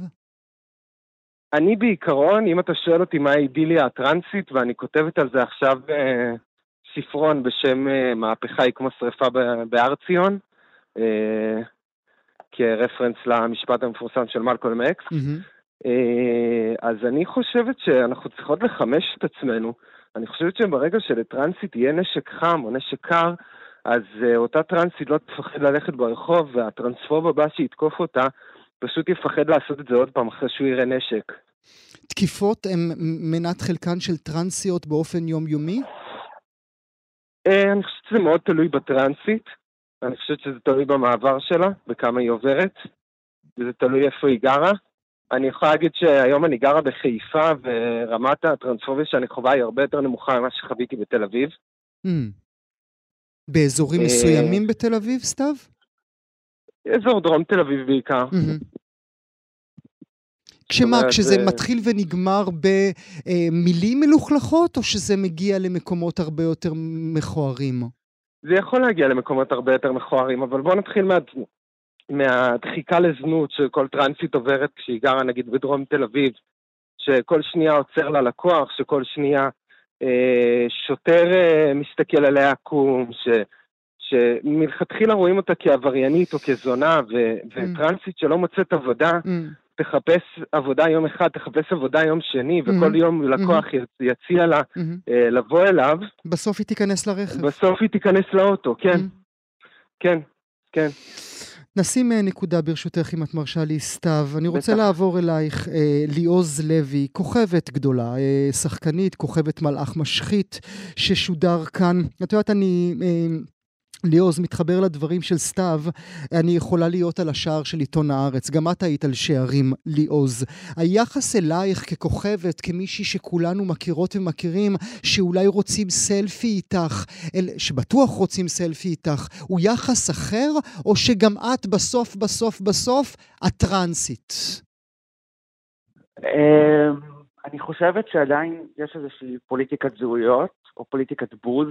אני 1.57 1.75
בעיקרון, 1.75 2.47
אם 2.47 2.59
אתה 2.59 2.73
שואל 2.75 3.01
אותי 3.01 3.17
מה 3.17 3.31
האידיליה 3.31 3.85
הטרנסית, 3.85 4.51
ואני 4.51 4.75
כותבת 4.75 5.19
על 5.19 5.29
זה 5.33 5.39
עכשיו 5.39 5.79
אה, 5.89 6.33
ספרון 6.95 7.43
בשם 7.43 7.87
אה, 7.87 8.15
מהפכה 8.15 8.63
היא 8.63 8.73
כמו 8.75 8.89
שריפה 8.99 9.25
בהר 9.69 9.93
ציון, 10.07 10.37
אה, 10.97 11.61
כרפרנס 12.51 13.15
למשפט 13.25 13.83
המפורסם 13.83 14.27
של 14.27 14.39
מלקולם 14.39 14.81
אקס, 14.81 15.05
mm-hmm. 15.05 15.55
אה, 15.85 16.89
אז 16.89 16.95
אני 17.07 17.25
חושבת 17.25 17.75
שאנחנו 17.79 18.29
צריכות 18.29 18.63
לחמש 18.63 19.17
את 19.17 19.23
עצמנו. 19.23 19.73
אני 20.15 20.27
חושבת 20.27 20.57
שברגע 20.57 20.99
שלטרנסית 20.99 21.75
יהיה 21.75 21.91
נשק 21.91 22.29
חם 22.29 22.63
או 22.63 22.71
נשק 22.71 22.97
קר, 23.01 23.33
אז 23.85 24.01
אה, 24.23 24.35
אותה 24.35 24.63
טרנסית 24.63 25.09
לא 25.09 25.17
תפחד 25.17 25.61
ללכת 25.61 25.93
ברחוב, 25.93 26.55
והטרנספוב 26.55 27.27
הבא 27.27 27.45
שיתקוף 27.55 27.99
אותה 27.99 28.27
פשוט 28.79 29.09
יפחד 29.09 29.49
לעשות 29.49 29.79
את 29.79 29.85
זה 29.89 29.95
עוד 29.95 30.09
פעם 30.11 30.27
אחרי 30.27 30.49
שהוא 30.49 30.67
יראה 30.67 30.85
נשק. 30.85 31.31
תקיפות 32.07 32.65
הן 32.65 32.79
מנת 33.31 33.61
חלקן 33.61 33.99
של 33.99 34.17
טרנסיות 34.17 34.87
באופן 34.87 35.27
יומיומי? 35.27 35.81
אה, 37.47 37.71
אני 37.71 37.83
חושבת 37.83 38.05
שזה 38.09 38.19
מאוד 38.19 38.41
תלוי 38.45 38.67
בטרנסית. 38.67 39.45
אני 40.03 40.17
חושבת 40.17 40.39
שזה 40.39 40.59
תלוי 40.63 40.85
במעבר 40.85 41.39
שלה, 41.39 41.67
בכמה 41.87 42.19
היא 42.21 42.29
עוברת, 42.29 42.73
וזה 43.59 43.73
תלוי 43.73 44.05
איפה 44.05 44.27
היא 44.27 44.39
גרה. 44.41 44.71
אני 45.31 45.47
יכול 45.47 45.67
להגיד 45.67 45.91
שהיום 45.93 46.45
אני 46.45 46.57
גרה 46.57 46.81
בחיפה, 46.81 47.49
ורמת 47.63 48.45
הטרנספוביה 48.45 49.05
שאני 49.05 49.27
חווה 49.27 49.53
היא 49.53 49.63
הרבה 49.63 49.81
יותר 49.81 50.01
נמוכה 50.01 50.39
ממה 50.39 50.51
שחוויתי 50.51 50.95
בתל 50.95 51.23
אביב. 51.23 51.49
Mm. 52.07 52.09
באזורים 53.47 54.01
אה, 54.01 54.05
מסוימים 54.05 54.67
בתל 54.67 54.93
אביב, 54.93 55.19
סתיו? 55.19 55.55
אזור 56.95 57.21
דרום 57.21 57.43
תל 57.43 57.59
אביב 57.59 57.87
בעיקר. 57.87 58.25
כשמה, 60.69 60.97
כשזה 61.09 61.45
מתחיל 61.45 61.79
ונגמר 61.85 62.45
במילים 62.49 63.99
מלוכלכות, 63.99 64.77
או 64.77 64.83
שזה 64.83 65.17
מגיע 65.17 65.59
למקומות 65.59 66.19
הרבה 66.19 66.43
יותר 66.43 66.73
מכוערים? 67.13 67.83
זה 68.41 68.53
יכול 68.53 68.81
להגיע 68.81 69.07
למקומות 69.07 69.51
הרבה 69.51 69.71
יותר 69.71 69.91
מכוערים, 69.91 70.41
אבל 70.41 70.61
בואו 70.61 70.75
נתחיל 70.75 71.05
מה... 71.05 71.17
מהדחיקה 72.09 72.99
לזנות 72.99 73.51
שכל 73.51 73.87
טרנסית 73.87 74.35
עוברת 74.35 74.69
כשהיא 74.75 75.01
גרה 75.01 75.23
נגיד 75.23 75.51
בדרום 75.51 75.85
תל 75.85 76.03
אביב, 76.03 76.31
שכל 76.97 77.41
שנייה 77.41 77.73
עוצר 77.73 78.09
לה 78.09 78.21
לקוח, 78.21 78.71
שכל 78.77 79.03
שנייה 79.03 79.49
אה, 80.01 80.65
שוטר 80.87 81.31
אה, 81.35 81.73
מסתכל 81.73 82.25
עליה 82.25 82.51
עקום, 82.51 83.09
ש, 83.11 83.29
שמלכתחילה 83.99 85.13
רואים 85.13 85.37
אותה 85.37 85.55
כעבריינית 85.55 86.33
או 86.33 86.39
כזונה, 86.39 86.99
ו, 87.09 87.13
mm. 87.13 87.47
וטרנסית 87.55 88.17
שלא 88.17 88.37
מוצאת 88.37 88.73
עבודה, 88.73 89.11
mm. 89.11 89.64
תחפש 89.77 90.39
עבודה 90.51 90.89
יום 90.89 91.05
אחד, 91.05 91.27
תחפש 91.27 91.71
עבודה 91.71 92.03
יום 92.03 92.19
שני, 92.21 92.61
mm-hmm. 92.61 92.71
וכל 92.77 92.95
יום 92.95 93.29
לקוח 93.29 93.65
mm-hmm. 93.65 94.03
יציע 94.03 94.45
לה 94.45 94.59
mm-hmm. 94.59 95.09
uh, 95.09 95.31
לבוא 95.31 95.63
אליו. 95.63 95.97
בסוף 96.25 96.59
היא 96.59 96.65
תיכנס 96.65 97.07
לרכב. 97.07 97.41
בסוף 97.41 97.81
היא 97.81 97.89
תיכנס 97.89 98.25
לאוטו, 98.33 98.75
כן. 98.79 98.89
Mm-hmm. 98.89 99.25
כן, 99.99 100.19
כן. 100.71 100.87
נשים 101.77 102.11
אה, 102.11 102.21
נקודה 102.21 102.61
ברשותך, 102.61 103.13
אם 103.13 103.23
את 103.23 103.33
מרשה 103.33 103.63
לי, 103.63 103.79
סתיו. 103.79 104.27
אני 104.37 104.47
רוצה 104.47 104.71
בטח. 104.71 104.83
לעבור 104.83 105.19
אלייך, 105.19 105.69
אה, 105.69 106.05
ליעוז 106.07 106.69
לוי, 106.69 107.07
כוכבת 107.11 107.69
גדולה, 107.69 108.15
אה, 108.17 108.49
שחקנית, 108.51 109.15
כוכבת 109.15 109.61
מלאך 109.61 109.97
משחית, 109.97 110.59
ששודר 110.95 111.65
כאן. 111.65 112.01
את 112.23 112.33
יודעת, 112.33 112.49
אני... 112.49 112.95
אה, 113.01 113.27
ליאוז, 114.03 114.39
מתחבר 114.39 114.79
לדברים 114.85 115.21
של 115.21 115.37
סתיו, 115.37 115.79
אני 116.39 116.51
יכולה 116.51 116.87
להיות 116.89 117.19
על 117.19 117.29
השער 117.29 117.63
של 117.63 117.77
עיתון 117.77 118.11
הארץ. 118.11 118.51
גם 118.51 118.63
את 118.71 118.83
היית 118.83 119.05
על 119.05 119.13
שערים, 119.13 119.73
ליאוז. 119.85 120.45
היחס 120.77 121.35
אלייך 121.35 121.79
ככוכבת, 121.89 122.61
כמישהי 122.61 123.05
שכולנו 123.05 123.65
מכירות 123.65 124.15
ומכירים, 124.15 124.71
שאולי 125.03 125.47
רוצים 125.47 125.89
סלפי 125.89 126.47
איתך, 126.47 126.95
אל, 127.35 127.47
שבטוח 127.57 128.09
רוצים 128.09 128.47
סלפי 128.47 128.87
איתך, 128.87 129.21
הוא 129.49 129.59
יחס 129.63 130.09
אחר, 130.09 130.49
או 130.85 130.95
שגם 130.95 131.33
את 131.37 131.65
בסוף, 131.73 132.15
בסוף, 132.15 132.61
בסוף, 132.61 133.15
הטרנסית? 133.41 134.33
אמ, 136.23 136.99
אני 137.45 137.59
חושבת 137.59 138.05
שעדיין 138.07 138.67
יש 138.77 138.95
איזושהי 138.95 139.37
פוליטיקת 139.47 139.97
זהויות, 139.99 140.55
או 140.77 140.85
פוליטיקת 140.85 141.29
בוז 141.43 141.67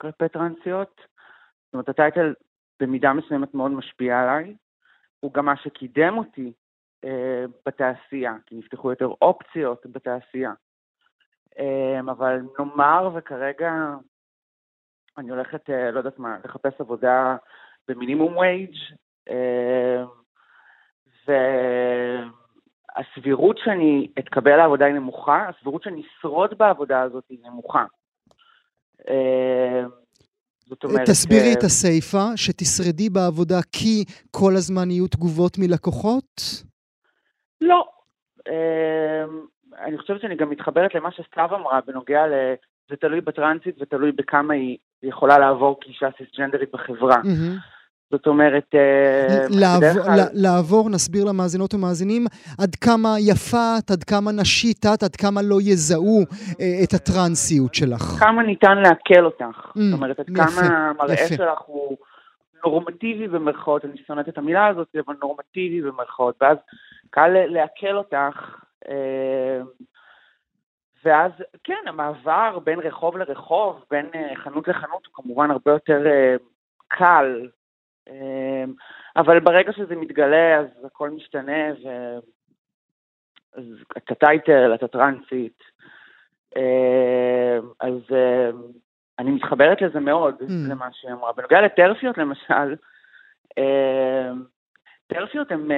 כלפי 0.00 0.28
טרנסיות. 0.28 1.13
זאת 1.74 1.76
אומרת, 1.76 1.88
הטייטל 1.88 2.34
במידה 2.80 3.12
מסוימת 3.12 3.54
מאוד 3.54 3.70
משפיע 3.70 4.20
עליי, 4.20 4.54
הוא 5.20 5.32
גם 5.32 5.44
מה 5.44 5.56
שקידם 5.56 6.18
אותי 6.18 6.52
אה, 7.04 7.44
בתעשייה, 7.66 8.34
כי 8.46 8.54
נפתחו 8.54 8.90
יותר 8.90 9.08
אופציות 9.22 9.86
בתעשייה. 9.86 10.52
אה, 11.58 12.00
אבל 12.00 12.40
נאמר 12.58 13.10
וכרגע 13.14 13.72
אני 15.18 15.30
הולכת, 15.30 15.70
אה, 15.70 15.90
לא 15.90 15.98
יודעת 15.98 16.18
מה, 16.18 16.38
לחפש 16.44 16.80
עבודה 16.80 17.36
במינימום 17.88 18.36
וייג', 18.36 18.76
אה, 19.30 20.04
והסבירות 22.96 23.58
שאני 23.58 24.12
אתקבל 24.18 24.56
לעבודה 24.56 24.84
היא 24.84 24.94
נמוכה, 24.94 25.48
הסבירות 25.48 25.82
שאני 25.82 26.02
אשרוד 26.02 26.58
בעבודה 26.58 27.02
הזאת 27.02 27.24
היא 27.28 27.38
נמוכה. 27.42 27.84
אה, 29.08 29.84
זאת 30.66 30.84
אומרת... 30.84 31.08
תסבירי 31.08 31.52
את 31.52 31.62
הסיפה, 31.62 32.24
שתשרדי 32.36 33.10
בעבודה 33.10 33.60
כי 33.72 34.04
כל 34.30 34.52
הזמן 34.56 34.90
יהיו 34.90 35.06
תגובות 35.06 35.58
מלקוחות? 35.58 36.40
לא. 37.60 37.84
אמ, 38.48 39.46
אני 39.86 39.98
חושבת 39.98 40.20
שאני 40.20 40.36
גם 40.36 40.50
מתחברת 40.50 40.94
למה 40.94 41.10
שסתיו 41.12 41.48
אמרה 41.54 41.80
בנוגע 41.86 42.26
ל... 42.26 42.32
זה 42.90 42.96
תלוי 42.96 43.20
בטרנסית 43.20 43.76
ותלוי 43.80 44.12
בכמה 44.12 44.54
היא 44.54 44.78
יכולה 45.02 45.38
לעבור 45.38 45.78
כאישה 45.80 46.08
סיסג'נדרית 46.18 46.72
בחברה. 46.72 47.16
Mm-hmm. 47.16 47.73
זאת 48.10 48.26
אומרת, 48.26 48.74
אה, 48.74 49.46
לעבור, 49.50 50.02
כלל... 50.02 50.20
לעבור, 50.32 50.90
נסביר 50.90 51.24
למאזינות 51.24 51.74
ומאזינים, 51.74 52.26
עד 52.58 52.74
כמה 52.74 53.08
יפה 53.18 53.78
את, 53.78 53.90
עד 53.90 54.04
כמה 54.04 54.32
נשית 54.32 54.86
את, 54.94 55.02
עד 55.02 55.16
כמה 55.16 55.40
לא 55.42 55.58
יזהו 55.60 56.20
אה, 56.60 56.84
את 56.84 56.92
הטרנסיות 56.94 57.74
שלך. 57.74 58.02
כמה 58.02 58.42
ניתן 58.42 58.78
לעכל 58.78 59.24
אותך. 59.24 59.58
Mm, 59.66 59.80
זאת 59.80 59.92
אומרת, 59.92 60.20
עד 60.20 60.28
יפה, 60.28 60.44
כמה 60.44 60.90
המראה. 60.90 61.16
שלך 61.16 61.60
הוא 61.66 61.96
נורמטיבי 62.64 63.28
במרכאות, 63.28 63.84
אני 63.84 63.96
שונאת 64.06 64.28
את 64.28 64.38
המילה 64.38 64.66
הזאת, 64.66 64.96
אבל 65.06 65.14
נורמטיבי 65.22 65.82
במרכאות, 65.82 66.34
ואז 66.40 66.56
קל 67.10 67.28
לעכל 67.28 67.96
אותך. 67.96 68.56
אה, 68.88 69.60
ואז, 71.04 71.30
כן, 71.64 71.82
המעבר 71.86 72.58
בין 72.64 72.78
רחוב 72.78 73.16
לרחוב, 73.16 73.84
בין 73.90 74.06
חנות 74.34 74.68
לחנות, 74.68 75.06
הוא 75.06 75.14
כמובן 75.14 75.50
הרבה 75.50 75.70
יותר 75.70 76.02
קל 76.88 77.48
אבל 79.16 79.40
ברגע 79.40 79.72
שזה 79.72 79.96
מתגלה 79.96 80.58
אז 80.60 80.84
הכל 80.84 81.10
משתנה, 81.10 81.72
ו... 81.84 81.88
אז 83.56 83.64
אתה 83.96 84.14
טייטל, 84.14 84.74
אתה 84.74 84.88
טרנסית, 84.88 85.58
אמ, 86.56 86.62
אז 87.80 87.94
אמ, 88.10 88.62
אני 89.18 89.30
מתחברת 89.30 89.82
לזה 89.82 90.00
מאוד, 90.00 90.34
mm. 90.40 90.52
למה 90.68 90.86
שהיא 90.92 91.12
אמרה. 91.12 91.32
בנוגע 91.32 91.60
לטרפיות 91.60 92.18
למשל, 92.18 92.74
טרפיות 95.06 95.52
הן... 95.52 95.68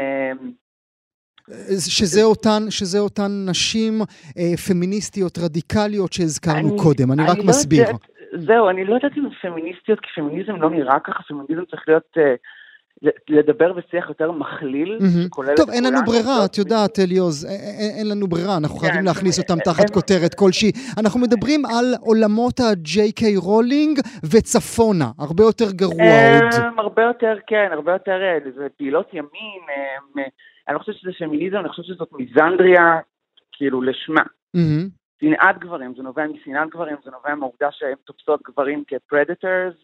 שזה 1.88 2.22
אותן, 2.22 2.70
שזה 2.70 2.98
אותן 2.98 3.30
נשים 3.48 4.00
אה, 4.38 4.56
פמיניסטיות 4.68 5.38
רדיקליות 5.38 6.12
שהזכרנו 6.12 6.68
אני, 6.68 6.82
קודם, 6.82 7.12
אני, 7.12 7.22
אני 7.22 7.30
רק 7.30 7.38
לא 7.38 7.44
מסביר. 7.44 7.80
יודעת, 7.80 8.15
זהו, 8.32 8.68
אני 8.68 8.84
לא 8.84 8.94
יודעת 8.94 9.12
אם 9.16 9.30
פמיניסטיות, 9.42 10.00
כי 10.00 10.08
פמיניזם 10.14 10.56
לא 10.56 10.70
נראה 10.70 11.00
ככה, 11.00 11.22
פמיניזם 11.22 11.64
צריך 11.64 11.82
להיות... 11.88 12.16
אה, 12.16 12.20
לדבר 13.28 13.72
בשיח 13.72 14.08
יותר 14.08 14.32
מכליל, 14.32 14.98
שכולל 15.26 15.54
טוב, 15.56 15.70
אין 15.70 15.84
לנו 15.84 15.98
ברירה, 16.06 16.44
את 16.44 16.58
יודעת, 16.58 16.98
אליוז, 16.98 17.46
אין 17.98 18.08
לנו 18.08 18.26
ברירה, 18.26 18.56
אנחנו 18.56 18.78
חייבים 18.78 19.00
כן, 19.00 19.04
להכניס 19.04 19.38
אותם 19.38 19.58
תחת 19.64 19.90
כותרת 19.90 20.34
כלשהי. 20.34 20.72
אנחנו 20.98 21.20
מדברים 21.20 21.64
על 21.64 21.84
עולמות 22.00 22.60
קיי 23.16 23.36
רולינג 23.36 23.98
וצפונה, 24.32 25.10
הרבה 25.18 25.42
יותר 25.44 25.72
גרוע 25.72 25.94
עוד. 25.94 26.78
הרבה 26.78 27.02
יותר, 27.02 27.34
כן, 27.46 27.68
הרבה 27.72 27.92
יותר, 27.92 28.18
אה, 28.22 28.50
זה 28.56 28.66
פעילות 28.76 29.14
ימין, 29.14 29.62
אה, 29.68 30.22
אני 30.68 30.74
לא 30.74 30.78
חושבת 30.78 30.96
שזה 30.96 31.10
פמיניזם, 31.18 31.56
אני 31.56 31.68
חושבת 31.68 31.86
שזאת 31.86 32.08
מיזנדריה, 32.12 32.98
כאילו, 33.52 33.82
לשמה. 33.82 34.22
שנאת 35.20 35.58
גברים, 35.58 35.94
זה 35.96 36.02
נובע 36.02 36.26
משנאת 36.26 36.70
גברים, 36.70 36.96
זה 37.04 37.10
נובע 37.10 37.34
מהעובדה 37.34 37.68
שהן 37.72 37.94
תופסות 38.04 38.42
גברים 38.42 38.84
כפרדטורס, 38.86 39.74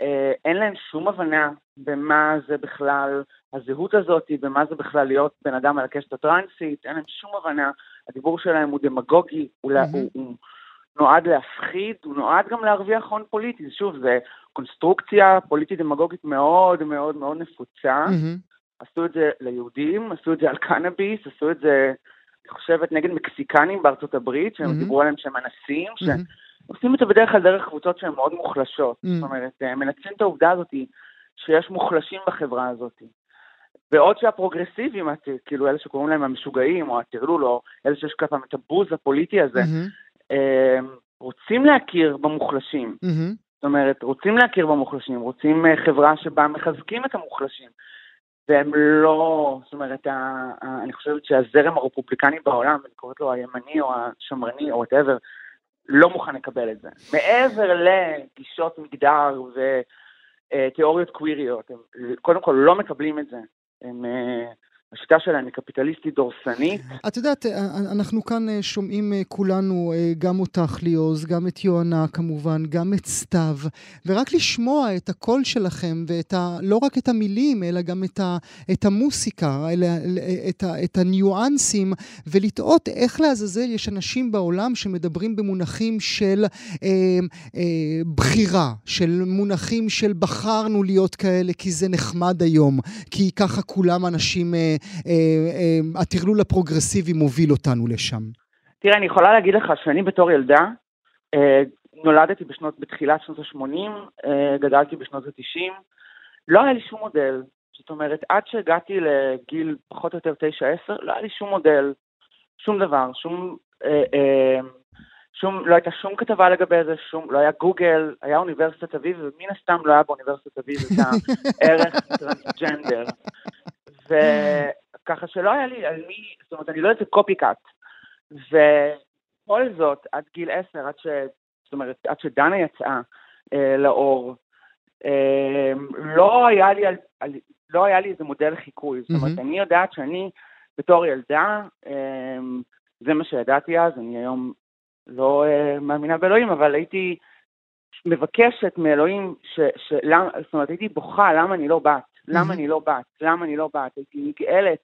אה, 0.00 0.32
אין 0.44 0.56
להן 0.56 0.74
שום 0.90 1.08
הבנה 1.08 1.50
במה 1.76 2.36
זה 2.48 2.56
בכלל 2.56 3.22
הזהות 3.52 3.94
הזאת, 3.94 4.30
במה 4.40 4.64
זה 4.66 4.74
בכלל 4.74 5.06
להיות 5.06 5.34
בן 5.44 5.54
אדם 5.54 5.78
על 5.78 5.84
הקשת 5.84 6.12
הטרנסית, 6.12 6.86
אין 6.86 6.94
להן 6.94 7.04
שום 7.06 7.30
הבנה, 7.36 7.70
הדיבור 8.08 8.38
שלהם 8.38 8.70
הוא 8.70 8.80
דמגוגי, 8.82 9.48
הוא, 9.60 9.72
mm-hmm. 9.72 9.76
הוא, 9.92 10.10
הוא 10.12 10.34
נועד 11.00 11.26
להפחיד, 11.26 11.96
הוא 12.04 12.16
נועד 12.16 12.48
גם 12.48 12.64
להרוויח 12.64 13.04
הון 13.04 13.22
פוליטי, 13.30 13.70
שוב, 13.70 13.98
זה 13.98 14.18
קונסטרוקציה 14.52 15.38
פוליטית 15.48 15.78
דמגוגית 15.78 16.24
מאוד 16.24 16.82
מאוד 16.82 17.16
מאוד 17.16 17.36
נפוצה, 17.36 18.06
mm-hmm. 18.06 18.54
עשו 18.78 19.04
את 19.04 19.12
זה 19.12 19.30
ליהודים, 19.40 20.12
עשו 20.12 20.32
את 20.32 20.38
זה 20.38 20.50
על 20.50 20.56
קנאביס, 20.56 21.20
עשו 21.26 21.50
את 21.50 21.58
זה 21.60 21.92
חושבת, 22.48 22.92
נגד 22.92 23.10
מקסיקנים 23.10 23.82
בארצות 23.82 24.14
הברית, 24.14 24.56
שהם 24.56 24.70
mm-hmm. 24.70 24.78
דיברו 24.78 25.00
עליהם 25.00 25.14
שהם 25.18 25.32
אנסים, 25.36 25.92
mm-hmm. 25.92 26.20
שעושים 26.66 26.94
את 26.94 26.98
זה 26.98 27.06
בדרך 27.06 27.30
כלל 27.30 27.42
דרך 27.42 27.68
קבוצות 27.68 27.98
שהן 27.98 28.14
מאוד 28.14 28.34
מוחלשות. 28.34 28.96
Mm-hmm. 28.96 29.08
זאת 29.08 29.22
אומרת, 29.22 29.52
הם 29.60 29.78
מנצלים 29.78 30.12
את 30.16 30.20
העובדה 30.20 30.50
הזאת 30.50 30.74
שיש 31.36 31.70
מוחלשים 31.70 32.20
בחברה 32.26 32.68
הזאת. 32.68 33.02
בעוד 33.92 34.18
שהפרוגרסיבים, 34.18 35.08
כאילו 35.46 35.68
אלה 35.68 35.78
שקוראים 35.78 36.08
להם 36.08 36.22
המשוגעים, 36.22 36.88
או 36.90 37.00
הטרלול, 37.00 37.44
או 37.44 37.62
אלה 37.86 37.96
שיש 37.96 38.12
כלפם 38.18 38.40
את 38.48 38.54
הבוז 38.54 38.92
הפוליטי 38.92 39.40
הזה, 39.40 39.60
mm-hmm. 39.60 40.34
רוצים 41.20 41.64
להכיר 41.64 42.16
במוחלשים. 42.16 42.96
Mm-hmm. 43.04 43.44
זאת 43.54 43.64
אומרת, 43.64 44.02
רוצים 44.02 44.38
להכיר 44.38 44.66
במוחלשים, 44.66 45.20
רוצים 45.20 45.66
אה, 45.66 45.76
חברה 45.84 46.16
שבה 46.16 46.48
מחזקים 46.48 47.04
את 47.04 47.14
המוחלשים. 47.14 47.68
והם 48.48 48.74
לא, 48.74 49.58
זאת 49.64 49.72
אומרת, 49.72 50.06
אני 50.82 50.92
חושבת 50.92 51.24
שהזרם 51.24 51.78
הרפובליקני 51.78 52.36
בעולם, 52.44 52.78
אני 52.84 52.94
קוראת 52.94 53.20
לו 53.20 53.32
הימני 53.32 53.80
או 53.80 53.92
השמרני 53.94 54.70
או 54.70 54.76
וואטאבר, 54.76 55.16
לא 55.88 56.10
מוכן 56.10 56.34
לקבל 56.34 56.70
את 56.70 56.80
זה. 56.80 56.88
מעבר 57.12 57.74
לגישות 57.74 58.78
מגדר 58.78 59.42
ותיאוריות 60.54 61.10
קוויריות, 61.10 61.70
הם 61.70 61.78
קודם 62.22 62.40
כל 62.40 62.52
לא 62.52 62.74
מקבלים 62.74 63.18
את 63.18 63.26
זה. 63.26 63.38
הם 63.82 64.04
אה, 64.04 64.52
השיטה 64.94 65.16
שלהם 65.18 65.44
היא 65.44 65.52
קפיטליסטית 65.52 66.14
דורסנית. 66.14 66.80
את 67.08 67.16
יודעת, 67.16 67.46
אה, 67.46 67.66
אנחנו 67.92 68.24
כאן 68.24 68.48
אה, 68.48 68.62
שומעים 68.62 69.12
אה, 69.12 69.22
כולנו, 69.28 69.92
גם 70.18 70.40
אותך 70.40 70.78
ליאוז, 70.82 71.26
גם 71.26 71.46
את 71.46 71.64
יוהנה 71.64 72.06
כמובן, 72.12 72.62
גם 72.68 72.94
את 72.94 73.06
סתיו, 73.06 73.56
ורק 74.06 74.32
לשמוע 74.32 74.96
את 74.96 75.08
הקול 75.08 75.44
שלכם, 75.44 76.04
ואת 76.08 76.32
ה... 76.32 76.58
לא 76.62 76.76
רק 76.76 76.98
את 76.98 77.08
המילים, 77.08 77.62
אלא 77.62 77.82
גם 77.82 78.04
את, 78.04 78.20
ה, 78.20 78.36
את 78.72 78.84
המוסיקה, 78.84 79.68
אלא, 79.72 79.86
את, 80.48 80.62
ה, 80.62 80.84
את 80.84 80.98
הניואנסים, 80.98 81.92
ולתהות 82.26 82.88
איך 82.88 83.20
לעזאזל 83.20 83.70
יש 83.70 83.88
אנשים 83.88 84.32
בעולם 84.32 84.74
שמדברים 84.74 85.36
במונחים 85.36 86.00
של 86.00 86.44
אה, 86.82 86.88
אה, 87.56 87.62
בחירה, 88.14 88.72
של 88.84 89.22
מונחים 89.26 89.88
של 89.88 90.12
בחרנו 90.18 90.82
להיות 90.82 91.14
כאלה 91.14 91.52
כי 91.52 91.70
זה 91.70 91.88
נחמד 91.88 92.42
היום, 92.42 92.78
כי 93.10 93.30
ככה 93.32 93.62
כולם 93.62 94.06
אנשים... 94.06 94.54
אה, 94.54 94.58
אה, 94.58 94.76
אה, 94.80 94.83
הטרלול 96.00 96.40
הפרוגרסיבי 96.40 97.12
מוביל 97.12 97.50
אותנו 97.50 97.86
לשם? 97.86 98.22
תראה, 98.78 98.96
אני 98.96 99.06
יכולה 99.06 99.32
להגיד 99.32 99.54
לך 99.54 99.72
שאני 99.84 100.02
בתור 100.02 100.30
ילדה, 100.30 100.68
אה, 101.34 101.62
נולדתי 102.04 102.44
בשנות, 102.44 102.80
בתחילת 102.80 103.20
שנות 103.22 103.38
ה-80, 103.38 104.26
גדלתי 104.60 104.96
בשנות 104.96 105.26
ה-90, 105.26 105.72
לא 106.48 106.62
היה 106.62 106.72
לי 106.72 106.80
שום 106.80 107.00
מודל. 107.00 107.42
זאת 107.78 107.90
אומרת, 107.90 108.20
עד 108.28 108.42
שהגעתי 108.46 108.92
לגיל 109.00 109.76
פחות 109.88 110.12
או 110.12 110.18
יותר 110.18 110.32
9-10, 110.88 110.92
לא 111.02 111.12
היה 111.12 111.22
לי 111.22 111.28
שום 111.38 111.48
מודל, 111.48 111.92
שום 112.58 112.78
דבר, 112.78 113.10
שום... 113.14 113.56
שום, 115.40 115.68
לא 115.68 115.74
הייתה 115.74 115.90
שום 116.02 116.16
כתבה 116.16 116.50
לגבי 116.50 116.84
זה, 116.84 116.94
שום, 117.10 117.30
לא 117.30 117.38
היה 117.38 117.50
גוגל, 117.60 118.14
היה 118.22 118.38
אוניברסיטת 118.38 118.94
אביב, 118.94 119.16
ומן 119.18 119.50
הסתם 119.50 119.78
לא 119.84 119.92
היה 119.92 120.02
באוניברסיטת 120.02 120.58
אביב 120.58 120.76
את 120.76 120.98
הערך 121.62 121.94
טרנסג'נדר. 122.18 123.04
וככה 124.04 125.26
שלא 125.26 125.50
היה 125.50 125.66
לי 125.66 125.86
על 125.86 126.02
מי, 126.06 126.34
זאת 126.42 126.52
אומרת, 126.52 126.68
אני 126.68 126.80
לא 126.80 126.90
איזה 126.90 127.04
קופי 127.04 127.34
קאט. 127.34 127.56
ובכל 128.30 129.68
זאת, 129.76 130.06
עד 130.12 130.24
גיל 130.34 130.50
עשר, 130.50 130.86
עד 130.86 130.98
ש... 130.98 131.06
זאת 131.64 131.72
אומרת, 131.72 131.96
עד 132.08 132.20
שדנה 132.20 132.58
יצאה 132.58 133.00
אה, 133.52 133.76
לאור, 133.76 134.36
אה, 135.04 135.72
לא 135.98 136.46
היה 136.46 136.72
לי, 136.72 136.86
על, 136.86 136.96
על, 137.20 137.32
לא 137.70 137.84
היה 137.84 138.00
לי 138.00 138.10
איזה 138.10 138.24
מודל 138.24 138.56
חיקוי. 138.56 139.00
זאת 139.00 139.10
אומרת, 139.10 139.38
אני 139.38 139.58
יודעת 139.58 139.92
שאני 139.92 140.30
בתור 140.78 141.06
ילדה, 141.06 141.62
אה, 141.86 142.38
זה 143.00 143.14
מה 143.14 143.24
שידעתי 143.24 143.78
אז, 143.78 143.92
אני 143.98 144.18
היום 144.18 144.52
לא 145.06 145.44
אה, 145.46 145.80
מאמינה 145.80 146.18
באלוהים, 146.18 146.48
אבל 146.48 146.74
הייתי 146.74 147.16
מבקשת 148.06 148.78
מאלוהים, 148.78 149.34
ש, 149.42 149.60
ש, 149.76 149.92
למה, 150.02 150.30
זאת 150.42 150.52
אומרת, 150.52 150.68
הייתי 150.68 150.88
בוכה 150.88 151.32
למה 151.32 151.54
אני 151.54 151.68
לא 151.68 151.78
בת. 151.78 152.13
למה 152.28 152.54
אני 152.54 152.68
לא 152.68 152.78
בת? 152.78 153.04
למה 153.20 153.44
אני 153.44 153.56
לא 153.56 153.70
בת? 153.74 153.96
הייתי 153.96 154.18
נגאלת. 154.18 154.78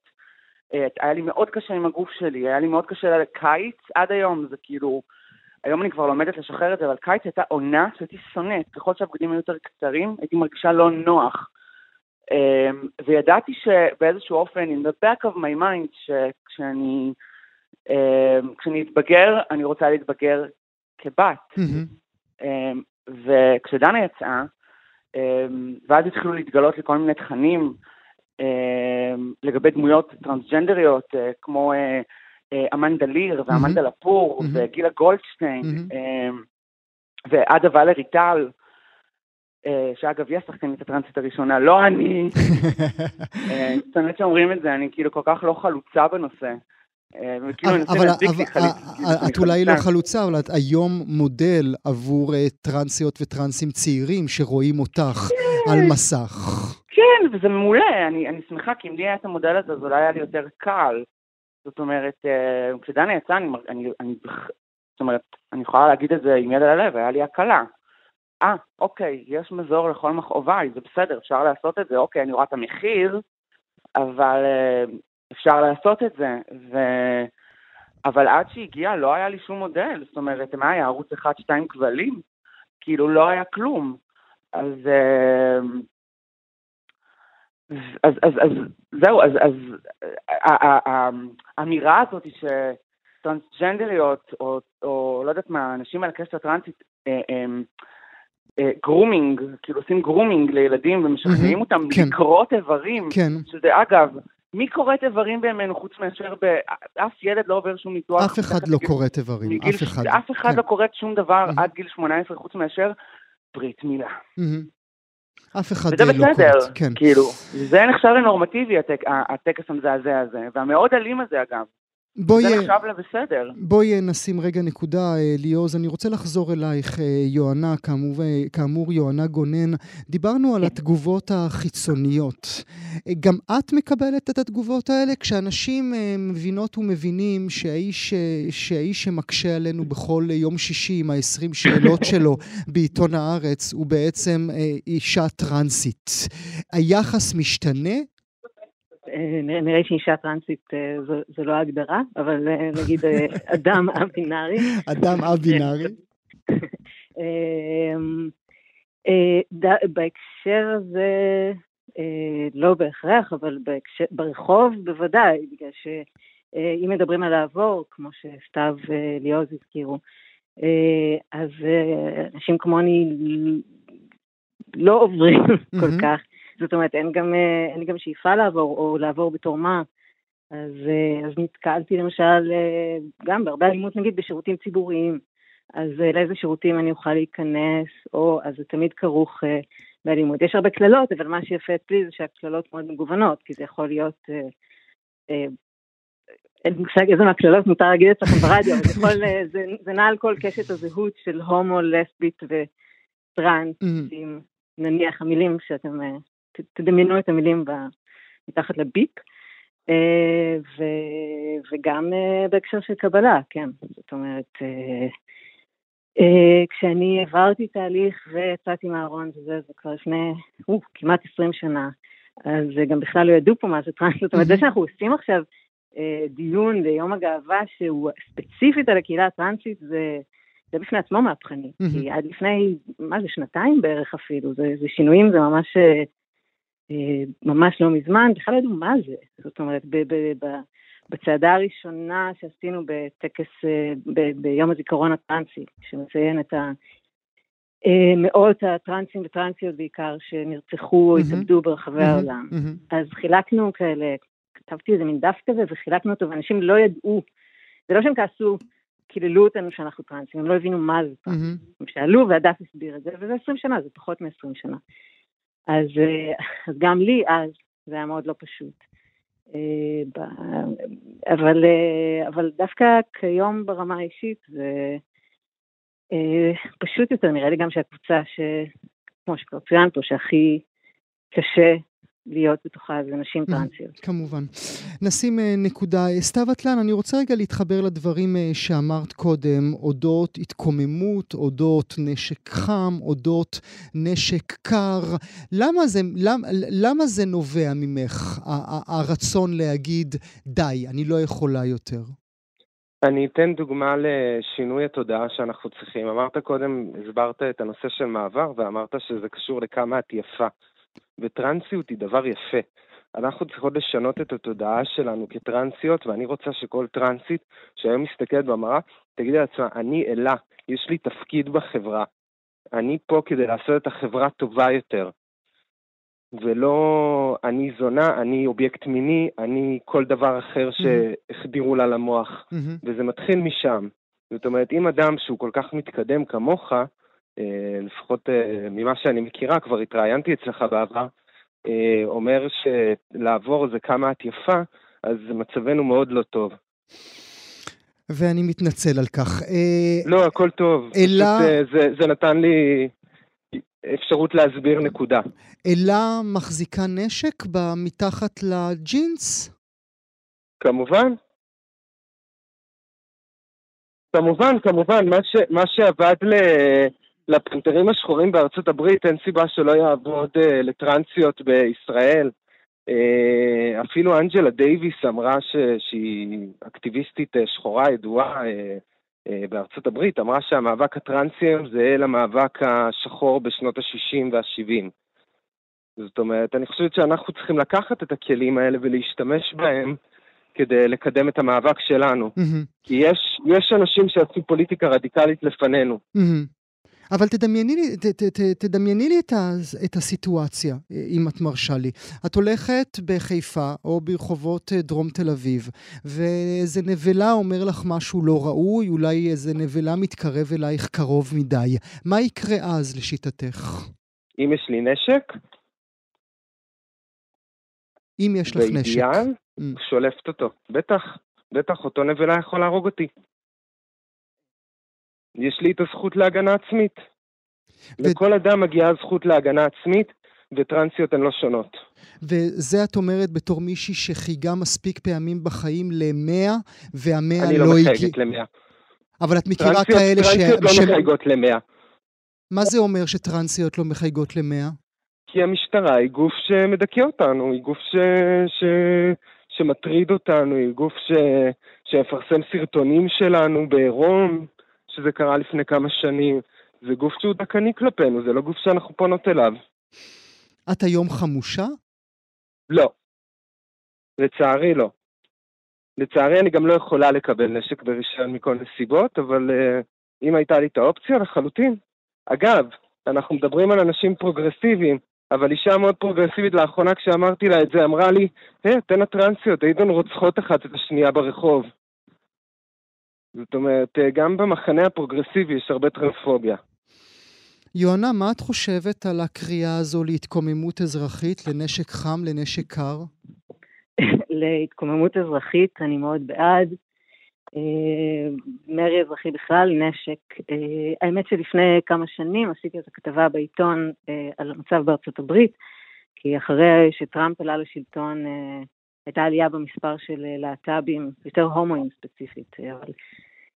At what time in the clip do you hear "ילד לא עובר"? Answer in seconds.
107.22-107.76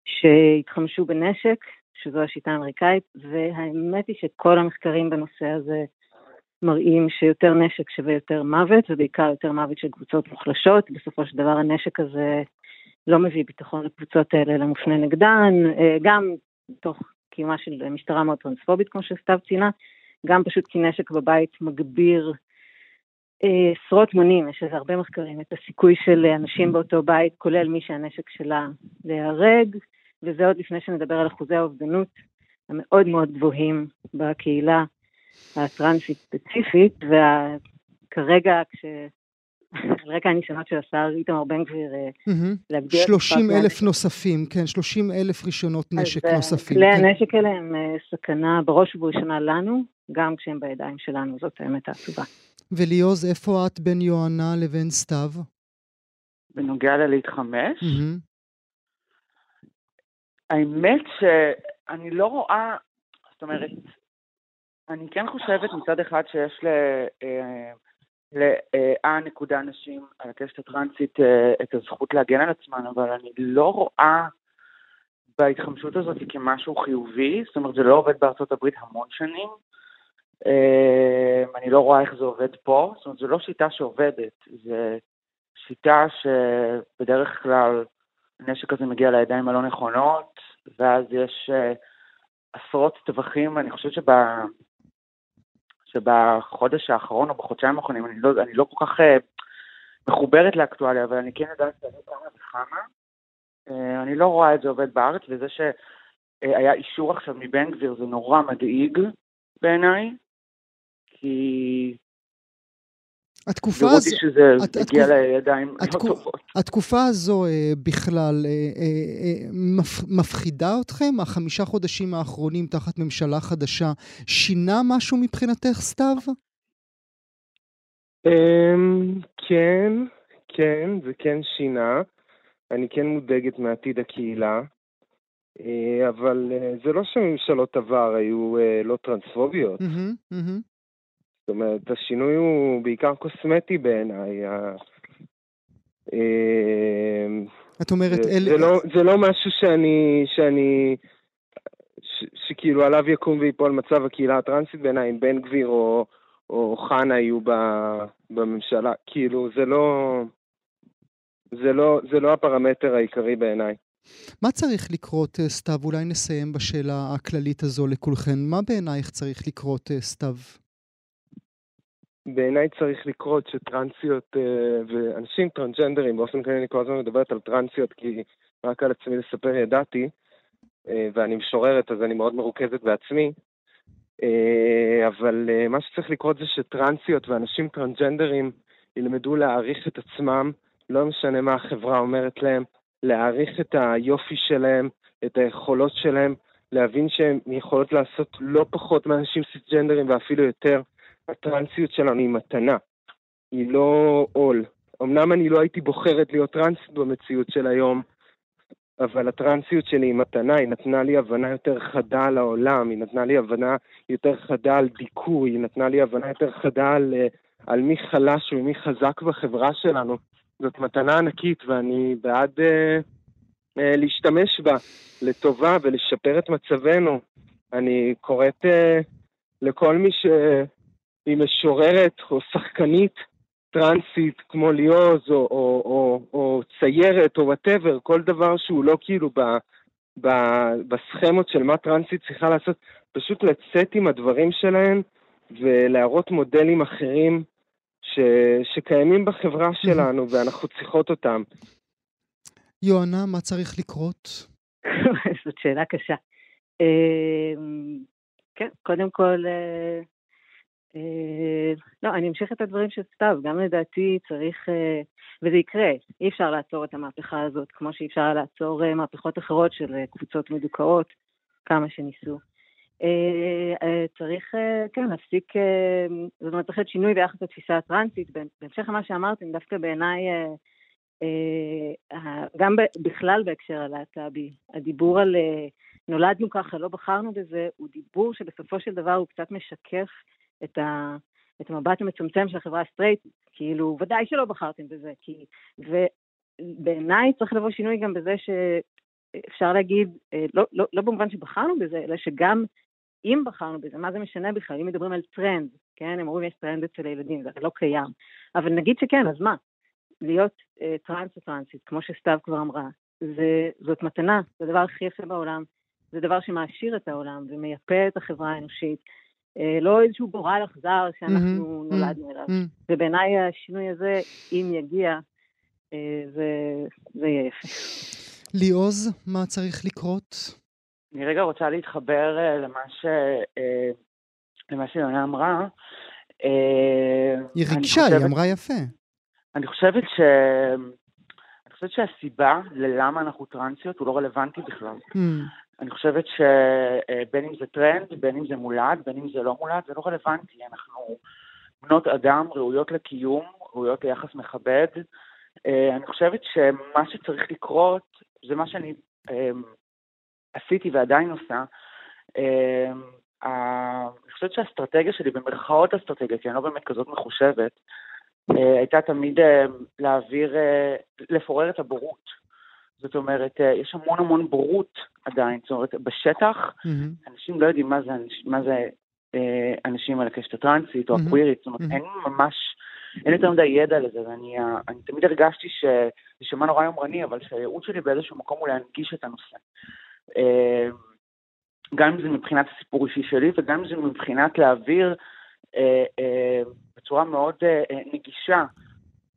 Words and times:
שהתחמשו 0.06 1.06
בנשק, 1.06 1.66
שזו 1.94 2.22
השיטה 2.22 2.52
האמריקאית, 2.52 3.04
והאמת 3.16 4.08
היא 4.08 4.16
שכל 4.20 4.58
המחקרים 4.60 5.10
בנושא 5.10 5.46
הזה 5.46 5.84
מראים 6.62 7.10
שיותר 7.10 7.54
נשק 7.54 7.90
שווה 7.90 8.14
יותר 8.14 8.44
מוות, 8.44 8.86
ובעיקר 8.90 9.30
יותר 9.30 9.52
מוות 9.52 9.78
של 9.78 9.88
קבוצות 9.92 10.32
מוחלשות. 10.32 10.92
בסופו 10.92 11.26
של 11.26 11.38
דבר 11.38 11.58
הנשק 11.58 12.00
הזה 12.00 12.44
לא 13.08 13.20
מביא 13.20 13.44
ביטחון 13.48 13.86
לקבוצות 13.86 14.34
האלה, 14.34 14.56
אלא 14.56 14.66
מופנה 14.66 14.98
נגדן, 14.98 15.54
אה, 15.78 15.98
גם 16.02 16.32
תוך 16.80 17.00
קיומה 17.30 17.58
של 17.58 17.90
משטרה 17.90 18.24
מאוד 18.24 18.38
טרנספובית, 18.38 18.90
כמו 18.90 19.04
שסתיו 19.04 19.40
ציינה, 19.48 19.70
גם 20.26 20.44
פשוט 20.44 20.68
כי 20.68 20.80
נשק 20.80 21.12
בבית 21.12 21.62
מגביר 21.62 22.32
אה, 22.32 22.51
עשרות 23.42 24.14
מונים, 24.14 24.50
יש 24.50 24.64
לזה 24.64 24.76
הרבה 24.76 24.98
מחקרים, 24.98 25.42
את 25.42 25.54
הסיכוי 25.54 25.96
של 26.06 26.26
אנשים 26.26 26.72
באותו 26.72 27.04
בית, 27.04 27.34
כולל 27.38 27.68
מי 27.68 27.82
שהנשק 27.82 28.30
שלה, 28.30 28.68
להיהרג, 29.06 29.78
וזה 30.24 30.48
עוד 30.48 30.58
לפני 30.58 30.82
שנדבר 30.82 31.16
על 31.16 31.28
אחוזי 31.28 31.56
האובדנות 31.56 32.08
המאוד 32.70 33.08
מאוד 33.08 33.34
גבוהים 33.34 33.88
בקהילה 34.14 34.84
הטרנסית 35.56 36.18
ספציפית, 36.18 36.96
וכרגע 37.04 38.62
כש... 38.72 38.86
על 40.06 40.16
רקע 40.16 40.30
הניסיונות 40.30 40.68
של 40.68 40.76
השר 40.76 41.10
איתמר 41.18 41.44
בן 41.44 41.64
גביר 41.64 41.92
להגדיר... 42.70 43.06
30 43.06 43.52
אלף 43.52 43.82
נוספים, 43.82 44.46
כן, 44.46 44.68
30 44.68 45.12
אלף 45.12 45.46
רישיונות 45.46 45.86
נשק 45.92 46.26
אה, 46.26 46.36
נוספים. 46.36 46.78
כלי 46.78 46.86
כן. 46.92 47.06
הנשק 47.06 47.36
האלה 47.36 47.50
הם 47.50 47.76
אה, 47.76 47.96
סכנה 48.12 48.62
בראש 48.66 48.96
ובראשונה 48.96 49.40
לנו, 49.40 49.84
גם 50.12 50.36
כשהם 50.36 50.60
בידיים 50.60 50.96
שלנו, 50.98 51.38
זאת 51.42 51.54
האמת 51.60 51.88
העצובה. 51.88 52.24
וליוז, 52.72 53.26
איפה 53.26 53.68
את 53.68 53.80
בין 53.80 54.02
יוהנה 54.02 54.56
לבין 54.64 54.90
סתיו? 54.90 55.30
בנוגע 56.56 56.98
ללהתחמש? 56.98 57.84
האמת 60.50 61.02
שאני 61.20 62.12
לא 62.12 62.26
רואה, 62.26 62.78
זאת 63.34 63.42
אומרת, 63.42 63.70
אני 64.90 65.10
כן 65.12 65.26
חושבת 65.32 65.70
מצד 65.74 66.00
אחד 66.00 66.24
שיש 66.32 66.60
ל... 66.64 66.68
אה, 67.24 67.72
לאה 68.32 69.20
נקודה 69.20 69.62
נשים 69.62 70.06
על 70.20 70.30
הקשת 70.30 70.60
הטרנסית 70.60 71.20
אה, 71.20 71.54
את 71.64 71.74
הזכות 71.74 72.14
להגן 72.14 72.42
על 72.42 72.50
עצמן, 72.50 72.88
אבל 72.96 73.10
אני 73.10 73.32
לא 73.38 73.74
רואה 73.74 74.28
בהתחמשות 75.38 75.96
הזאת 75.96 76.18
כמשהו 76.30 76.76
חיובי, 76.76 77.44
זאת 77.46 77.56
אומרת 77.56 77.76
זה 77.76 77.84
לא 77.84 77.96
עובד 77.96 78.20
בארצות 78.20 78.52
הברית 78.52 78.74
המון 78.78 79.08
שנים, 79.12 79.50
אה, 79.50 79.71
אני 81.56 81.70
לא 81.70 81.80
רואה 81.80 82.02
איך 82.02 82.14
זה 82.16 82.26
עובד 82.26 82.56
פה, 82.64 82.94
זאת 82.98 83.06
אומרת 83.06 83.20
זו 83.20 83.28
לא 83.28 83.40
שיטה 83.40 83.70
שעובדת, 83.70 84.48
זו 84.64 84.76
שיטה 85.56 86.06
שבדרך 86.22 87.44
כלל 87.44 87.86
הנשק 88.40 88.74
הזה 88.74 88.86
מגיע 88.86 89.12
לידיים 89.12 89.50
הלא 89.50 89.62
נכונות, 89.62 90.40
ואז 90.80 91.06
יש 91.10 91.50
עשרות 92.54 92.98
טווחים, 93.06 93.58
אני 93.58 93.72
חושבת 93.72 93.94
שב... 93.94 94.12
שבחודש 95.92 96.90
האחרון 96.90 97.30
או 97.30 97.36
בחודשיים 97.36 97.78
האחרונים, 97.78 98.06
אני 98.06 98.20
לא, 98.20 98.42
אני 98.42 98.54
לא 98.54 98.64
כל 98.64 98.86
כך 98.86 99.00
uh, 99.00 99.04
מחוברת 100.08 100.56
לאקטואליה, 100.56 101.04
אבל 101.04 101.18
אני 101.18 101.34
כן 101.34 101.46
יודעת 101.50 101.74
שאני 101.82 101.98
כמה 102.06 102.28
וכמה. 102.36 102.82
Uh, 103.70 104.04
אני 104.04 104.16
לא 104.16 104.28
רואה 104.28 104.56
את 104.56 104.62
זה 104.62 104.70
עובד 104.70 104.94
בארץ, 104.94 105.22
וזה 105.30 105.46
שהיה 105.50 106.74
אישור 106.74 107.12
עכשיו 107.12 107.36
מבן 107.40 107.72
גביר 107.72 107.96
זה 107.96 108.06
נורא 108.06 108.42
מדאיג 108.42 109.00
בעיניי, 109.62 110.12
כי 111.22 111.98
התקופה 113.48 113.86
הזו... 113.86 114.10
ורותי 114.10 114.10
שזה 114.10 114.64
הת, 114.64 114.76
הגיע 114.76 115.04
התקופ... 115.04 115.18
לידיים 115.18 115.76
התקופ... 115.82 116.10
לא 116.10 116.16
טובות. 116.16 116.42
התקופה 116.56 117.04
הזו 117.04 117.46
אה, 117.46 117.74
בכלל 117.84 118.46
אה, 118.46 118.72
אה, 118.82 119.50
מפ... 119.54 120.20
מפחידה 120.20 120.80
אתכם? 120.82 121.20
החמישה 121.20 121.66
חודשים 121.66 122.14
האחרונים 122.14 122.66
תחת 122.66 123.00
ממשלה 123.00 123.40
חדשה 123.40 123.92
שינה 124.28 124.82
משהו 124.90 125.18
מבחינתך, 125.18 125.80
סתיו? 125.80 126.16
אמ, 128.26 129.20
כן, 129.48 129.94
כן, 130.48 130.90
זה 131.06 131.12
כן 131.20 131.40
שינה. 131.58 132.02
אני 132.72 132.88
כן 132.90 133.06
מודאגת 133.06 133.60
מעתיד 133.60 134.00
הקהילה, 134.00 134.62
אבל 136.10 136.52
זה 136.84 136.94
לא 136.94 137.02
שממשלות 137.04 137.76
עבר 137.76 138.14
היו 138.16 138.56
לא 138.84 138.98
טרנספוביות. 139.04 139.80
Mm-hmm, 139.82 140.34
mm-hmm. 140.34 140.71
זאת 141.42 141.50
אומרת, 141.50 141.92
השינוי 141.92 142.36
הוא 142.36 142.84
בעיקר 142.84 143.16
קוסמטי 143.16 143.78
בעיניי. 143.78 144.42
אמ, 146.14 147.46
את 147.82 147.92
אומרת, 147.92 148.24
זה, 148.24 148.30
אל... 148.30 148.44
זה, 148.44 148.58
לא, 148.58 148.82
זה 148.96 149.04
לא 149.04 149.18
משהו 149.18 149.52
שאני, 149.60 150.26
שאני, 150.36 150.96
ש, 152.02 152.26
שכאילו 152.48 152.84
עליו 152.84 153.10
יקום 153.10 153.40
ויפול 153.40 153.72
מצב 153.72 154.06
הקהילה 154.06 154.38
הטרנסית 154.38 154.82
בעיניי, 154.82 155.10
אם 155.10 155.20
בן 155.20 155.42
גביר 155.42 155.68
או, 155.68 156.06
או 156.50 156.78
חנה 156.90 157.20
יהיו 157.20 157.42
ב, 157.42 157.52
בממשלה. 158.30 158.94
כאילו, 159.08 159.50
זה 159.56 159.66
לא, 159.66 160.16
זה 161.52 161.74
לא, 161.74 162.02
זה 162.12 162.20
לא 162.20 162.34
הפרמטר 162.34 162.96
העיקרי 162.96 163.36
בעיניי. 163.36 163.76
מה 164.42 164.52
צריך 164.52 164.92
לקרות, 164.92 165.40
אה, 165.40 165.50
סתיו? 165.50 165.80
אולי 165.84 166.06
נסיים 166.06 166.54
בשאלה 166.54 167.14
הכללית 167.16 167.64
הזו 167.64 167.88
לכולכן. 167.88 168.40
מה 168.50 168.60
בעינייך 168.68 169.10
צריך 169.10 169.48
לקרות, 169.48 169.92
אה, 169.92 170.02
סתיו? 170.02 170.36
בעיניי 172.26 172.70
צריך 172.80 173.08
לקרות 173.08 173.48
שטרנסיות 173.48 174.36
uh, 174.36 174.40
ואנשים 174.94 175.50
טרנסג'נדרים, 175.50 176.18
באופן 176.18 176.44
כללי 176.44 176.58
אני 176.58 176.68
כל 176.70 176.82
הזמן 176.82 177.00
מדברת 177.00 177.32
על 177.32 177.40
טרנסיות 177.40 177.94
כי 177.94 178.24
רק 178.66 178.84
על 178.84 178.92
עצמי 178.92 179.18
לספר 179.18 179.56
ידעתי, 179.56 180.10
uh, 180.88 180.90
ואני 181.14 181.36
משוררת 181.36 181.92
אז 181.92 182.02
אני 182.02 182.14
מאוד 182.14 182.36
מרוכזת 182.36 182.84
בעצמי, 182.84 183.32
uh, 184.22 185.08
אבל 185.08 185.50
מה 185.70 185.82
שצריך 185.82 186.10
לקרות 186.10 186.38
זה 186.38 186.46
שטרנסיות 186.46 187.30
ואנשים 187.30 187.68
טרנסג'נדרים 187.68 188.52
ילמדו 188.98 189.36
להעריך 189.36 189.88
את 189.88 189.98
עצמם, 189.98 190.52
לא 190.90 191.06
משנה 191.06 191.42
מה 191.42 191.54
החברה 191.54 192.00
אומרת 192.00 192.44
להם, 192.44 192.64
להעריך 193.04 193.60
את 193.60 193.76
היופי 193.80 194.36
שלהם, 194.36 194.90
את 195.26 195.38
היכולות 195.38 195.92
שלהם, 195.96 196.36
להבין 196.72 197.10
שהן 197.10 197.40
יכולות 197.48 197.94
לעשות 197.94 198.38
לא 198.40 198.66
פחות 198.70 199.06
מאנשים 199.06 199.44
סיסג'נדרים 199.54 200.10
ואפילו 200.10 200.44
יותר. 200.44 200.82
הטרנסיות 201.32 201.92
שלנו 201.92 202.20
היא 202.20 202.30
מתנה, 202.30 202.78
היא 203.52 203.72
לא 203.72 204.28
עול. 204.34 204.66
אמנם 205.02 205.32
אני 205.32 205.50
לא 205.50 205.60
הייתי 205.60 205.82
בוחרת 205.82 206.32
להיות 206.32 206.52
טרנסית 206.52 206.90
במציאות 206.94 207.48
של 207.50 207.68
היום, 207.68 208.02
אבל 209.00 209.28
הטרנסיות 209.28 209.86
שלי 209.86 210.08
היא 210.08 210.14
מתנה, 210.14 210.56
היא 210.56 210.68
נתנה 210.68 211.04
לי 211.04 211.18
הבנה 211.18 211.50
יותר 211.50 211.80
חדה 211.80 212.26
על 212.26 212.38
העולם, 212.38 212.90
היא 212.90 212.98
נתנה 212.98 213.26
לי 213.26 213.38
הבנה 213.38 213.76
יותר 214.10 214.36
חדה 214.36 214.78
על 214.78 214.90
דיכוי, 214.98 215.52
היא 215.52 215.60
נתנה 215.60 215.90
לי 215.90 216.02
הבנה 216.02 216.28
יותר 216.28 216.52
חדה 216.52 216.92
על, 216.94 217.14
אה, 217.14 217.28
על 217.68 217.82
מי 217.82 217.98
חלש 217.98 218.54
ומי 218.54 218.76
חזק 218.76 219.22
בחברה 219.22 219.74
שלנו. 219.74 220.18
זאת 220.62 220.80
מתנה 220.80 221.18
ענקית 221.18 221.64
ואני 221.68 222.16
בעד 222.22 222.52
אה, 222.60 223.00
אה, 223.78 223.96
להשתמש 223.98 224.60
בה 224.60 224.76
לטובה 225.22 225.78
ולשפר 225.82 226.40
את 226.40 226.50
מצבנו. 226.50 227.20
אני 227.74 228.14
קוראת 228.22 228.66
אה, 228.66 229.00
לכל 229.62 229.98
מי 229.98 230.12
ש... 230.12 230.26
היא 231.26 231.38
משוררת 231.38 232.16
או 232.32 232.40
שחקנית 232.42 233.16
טרנסית 233.72 234.42
כמו 234.50 234.72
ליאוז 234.72 235.22
או, 235.30 235.36
או, 235.36 235.82
או, 235.86 236.22
או 236.34 236.62
ציירת 236.80 237.38
או 237.38 237.46
וואטאבר, 237.46 237.98
כל 238.04 238.22
דבר 238.22 238.58
שהוא 238.58 238.84
לא 238.84 238.98
כאילו 239.02 239.30
ב, 239.30 239.40
ב, 240.22 240.28
בסכמות 240.88 241.50
של 241.50 241.64
מה 241.64 241.78
טרנסית 241.78 242.22
צריכה 242.28 242.50
לעשות, 242.50 242.76
פשוט 243.12 243.44
לצאת 243.44 243.96
עם 243.96 244.08
הדברים 244.08 244.52
שלהן 244.52 245.02
ולהראות 245.62 246.32
מודלים 246.32 246.82
אחרים 246.82 247.44
ש, 248.02 248.20
שקיימים 248.76 249.26
בחברה 249.26 249.70
שלנו 249.74 250.30
ואנחנו 250.30 250.68
צריכות 250.68 251.10
אותם. 251.10 251.44
יואנה, 252.84 253.26
מה 253.32 253.42
צריך 253.42 253.80
לקרות? 253.80 254.48
זאת 255.46 255.56
שאלה 255.60 255.86
קשה. 255.86 256.16
אמ, 256.82 257.98
כן, 258.56 258.68
קודם 258.84 259.10
כל 259.10 259.44
אה, 259.48 260.02
לא, 262.04 262.10
אני 262.10 262.30
אמשיך 262.30 262.52
את 262.52 262.62
הדברים 262.62 262.90
של 262.90 263.02
סתיו, 263.16 263.40
גם 263.44 263.60
לדעתי 263.60 264.20
צריך, 264.28 264.70
אה, 264.70 265.02
וזה 265.42 265.58
יקרה, 265.58 265.92
אי 266.22 266.30
אפשר 266.30 266.52
לעצור 266.52 266.84
את 266.84 266.94
המהפכה 266.94 267.42
הזאת, 267.42 267.72
כמו 267.72 267.94
שאי 267.94 268.08
אפשר 268.08 268.34
לעצור 268.34 268.84
אה, 268.84 268.96
מהפכות 268.96 269.38
אחרות 269.38 269.74
של 269.74 270.06
קבוצות 270.12 270.50
מדוכאות, 270.50 271.08
כמה 271.66 271.90
שניסו. 271.90 272.40
צריך, 274.18 274.56
כן, 274.94 275.10
להפסיק, 275.10 275.54
זאת 276.40 276.54
אומרת, 276.54 276.66
צריך 276.66 276.78
להיות 276.78 276.90
שינוי 276.90 277.14
ביחס 277.14 277.42
לתפיסה 277.42 277.78
הטרנסית. 277.78 278.28
בהמשך 278.62 278.86
למה 278.88 279.04
שאמרתם, 279.04 279.52
דווקא 279.52 279.78
בעיניי, 279.78 280.22
גם 282.58 282.76
בכלל 283.02 283.44
בהקשר 283.46 283.82
הלהט"בי, 283.82 284.54
הדיבור 284.74 285.20
על 285.20 285.36
נולדנו 286.08 286.50
ככה, 286.50 286.78
לא 286.78 286.88
בחרנו 286.88 287.32
בזה, 287.32 287.70
הוא 287.78 287.88
דיבור 287.92 288.34
שבסופו 288.34 288.80
של 288.80 288.94
דבר 288.94 289.14
הוא 289.14 289.28
קצת 289.28 289.52
משקף 289.52 290.10
את, 290.64 290.78
ה, 290.78 291.18
את 291.62 291.70
המבט 291.70 292.02
המצומצם 292.02 292.48
של 292.50 292.58
החברה 292.58 292.82
הסטרייטית. 292.82 293.32
כאילו, 293.54 293.98
ודאי 294.00 294.26
שלא 294.26 294.46
בחרתם 294.46 294.88
בזה, 294.88 295.14
כי... 295.22 295.46
ובעיניי 295.80 297.34
צריך 297.34 297.54
לבוא 297.54 297.72
שינוי 297.72 297.98
גם 297.98 298.14
בזה 298.14 298.36
שאפשר 298.38 299.74
להגיד, 299.74 300.10
אה, 300.34 300.46
לא, 300.54 300.66
לא, 300.74 300.86
לא 300.94 301.02
במובן 301.02 301.30
שבחרנו 301.30 301.80
בזה, 301.80 301.98
אלא 301.98 302.18
שגם 302.18 302.64
אם 303.26 303.44
בחרנו 303.46 303.82
בזה, 303.82 303.98
מה 303.98 304.12
זה 304.12 304.20
משנה 304.20 304.52
בכלל? 304.52 304.80
אם 304.80 304.86
מדברים 304.86 305.12
על 305.12 305.22
טרנד, 305.36 305.70
כן? 305.96 306.20
הם 306.20 306.28
אומרים 306.28 306.48
יש 306.48 306.54
טרנד 306.54 306.84
אצל 306.84 307.06
הילדים, 307.06 307.44
זה 307.44 307.50
לא 307.62 307.72
קיים. 307.76 308.08
אבל 308.56 308.70
נגיד 308.74 308.96
שכן, 309.00 309.28
אז 309.28 309.42
מה? 309.42 309.56
להיות 310.22 310.54
אה, 310.82 310.96
טרנס 311.06 311.32
או 311.36 311.42
טרנסית, 311.42 311.82
כמו 311.86 312.02
שסתיו 312.02 312.38
כבר 312.44 312.62
אמרה, 312.62 312.88
זה, 313.20 313.70
זאת 313.80 314.04
מתנה, 314.04 314.42
זה 314.60 314.66
הדבר 314.66 314.80
הכי 314.80 315.06
יפה 315.06 315.26
בעולם. 315.26 315.64
זה 316.12 316.20
דבר 316.20 316.40
שמעשיר 316.40 316.96
את 316.96 317.08
העולם 317.08 317.46
ומייפה 317.50 318.08
את 318.08 318.18
החברה 318.18 318.52
האנושית. 318.52 319.00
אה, 319.58 319.80
לא 319.82 320.02
איזשהו 320.02 320.30
גורל 320.30 320.62
אכזר 320.66 321.10
שאנחנו 321.20 321.86
mm-hmm, 321.90 321.94
נולדנו 321.94 322.32
אליו. 322.32 322.46
Mm-hmm. 322.46 322.92
ובעיניי 322.92 323.40
השינוי 323.40 323.90
הזה, 323.90 324.20
אם 324.52 324.72
יגיע, 324.74 325.20
אה, 325.94 326.24
זה, 326.34 326.46
זה 327.14 327.28
יהיה 327.28 327.48
יפה. 327.48 327.68
ליעוז, 328.54 329.14
מה 329.28 329.46
צריך 329.46 329.86
לקרות? 329.86 330.60
אני 331.16 331.26
רגע 331.26 331.42
רוצה 331.42 331.70
להתחבר 331.70 332.38
אה, 332.38 332.58
למה, 332.58 332.80
ש... 332.88 333.06
למה 334.72 334.88
שיונה 334.88 335.24
אמרה. 335.24 335.68
היא 337.56 337.66
ריגשה, 337.76 338.06
היא 338.06 338.26
אמרה 338.26 338.48
יפה. 338.48 338.74
אני 339.56 339.68
חושבת 339.68 340.04
ש... 340.16 340.22
אני 341.66 341.74
חושבת 341.74 341.92
שהסיבה 341.92 342.62
ללמה 342.72 343.22
אנחנו 343.22 343.46
טרנסיות 343.46 344.00
הוא 344.00 344.08
לא 344.08 344.18
רלוונטי 344.18 344.62
בכלל. 344.62 344.96
Mm. 345.10 345.18
אני 345.82 345.90
חושבת 345.90 346.26
שבין 346.28 347.46
אם 347.46 347.56
זה 347.60 347.66
טרנד, 347.66 348.14
בין 348.20 348.38
אם 348.38 348.48
זה 348.48 348.56
מולד, 348.56 349.02
בין 349.06 349.18
אם 349.18 349.30
זה 349.30 349.44
לא 349.44 349.56
מולד, 349.60 349.84
זה 349.88 349.94
לא 349.98 350.02
רלוונטי. 350.06 350.60
אנחנו 350.72 351.18
בנות 351.84 352.08
אדם, 352.08 352.48
ראויות 352.56 352.92
לקיום, 352.92 353.46
ראויות 353.74 354.04
ליחס 354.04 354.36
מכבד. 354.36 354.88
אה, 355.66 355.96
אני 355.96 356.06
חושבת 356.06 356.42
שמה 356.44 357.06
שצריך 357.10 357.52
לקרות, 357.52 358.04
זה 358.46 358.56
מה 358.56 358.68
שאני 358.68 358.94
אה, 359.30 359.50
עשיתי 360.54 360.90
ועדיין 360.90 361.32
עושה. 361.32 361.64
אה, 362.38 362.92
אני 364.24 364.32
חושבת 364.32 364.54
שהאסטרטגיה 364.54 365.14
שלי, 365.14 365.32
במרכאות 365.32 365.94
אסטרטגיה, 365.94 366.38
כי 366.38 366.48
אני 366.48 366.56
לא 366.56 366.62
באמת 366.62 366.84
כזאת 366.84 367.08
מחושבת, 367.08 367.72
הייתה 368.50 369.02
תמיד 369.02 369.40
להעביר, 370.00 370.56
לפורר 371.30 371.70
את 371.70 371.80
הבורות. 371.80 372.41
זאת 373.02 373.16
אומרת, 373.16 373.62
אה, 373.62 373.74
יש 373.74 373.96
המון 373.96 374.20
המון 374.20 374.50
בורות 374.50 375.00
עדיין, 375.26 375.60
זאת 375.62 375.72
אומרת, 375.72 375.96
בשטח, 375.96 376.58
mm-hmm. 376.58 377.32
אנשים 377.32 377.62
לא 377.62 377.66
יודעים 377.66 377.90
מה 377.90 378.02
זה, 378.02 378.12
מה 378.46 378.62
זה 378.62 378.90
אה, 379.36 379.74
אנשים 379.86 380.20
על 380.20 380.28
הקשת 380.28 380.54
הטרנסית 380.54 381.10
או 381.10 381.16
mm-hmm. 381.16 381.22
הקווירית, 381.22 381.58
זאת 381.58 381.68
אומרת, 381.68 381.82
mm-hmm. 381.82 381.94
אין 381.94 382.04
ממש, 382.26 382.56
אין 383.26 383.34
יותר 383.34 383.52
מדי 383.52 383.66
ידע 383.66 384.00
לזה, 384.00 384.20
ואני 384.30 384.60
אה, 384.60 384.94
תמיד 385.06 385.26
הרגשתי 385.26 385.70
שזה 385.70 386.10
שמע 386.42 386.66
נורא 386.66 386.84
יומרני, 386.84 387.24
אבל 387.24 387.40
שהייעוד 387.42 387.84
שלי 387.84 388.02
באיזשהו 388.02 388.38
מקום 388.38 388.58
הוא 388.60 388.68
להנגיש 388.68 389.14
את 389.14 389.24
הנושא. 389.24 389.58
גם 391.96 392.14
אם 392.14 392.22
זה 392.22 392.30
מבחינת 392.30 392.66
הסיפור 392.76 393.08
אישי 393.08 393.24
שלי, 393.24 393.52
וגם 393.58 393.80
אם 393.80 393.88
זה 393.88 393.96
מבחינת 393.96 394.58
להעביר 394.58 395.16
בצורה 396.98 397.24
מאוד 397.24 397.56
נגישה, 398.14 398.66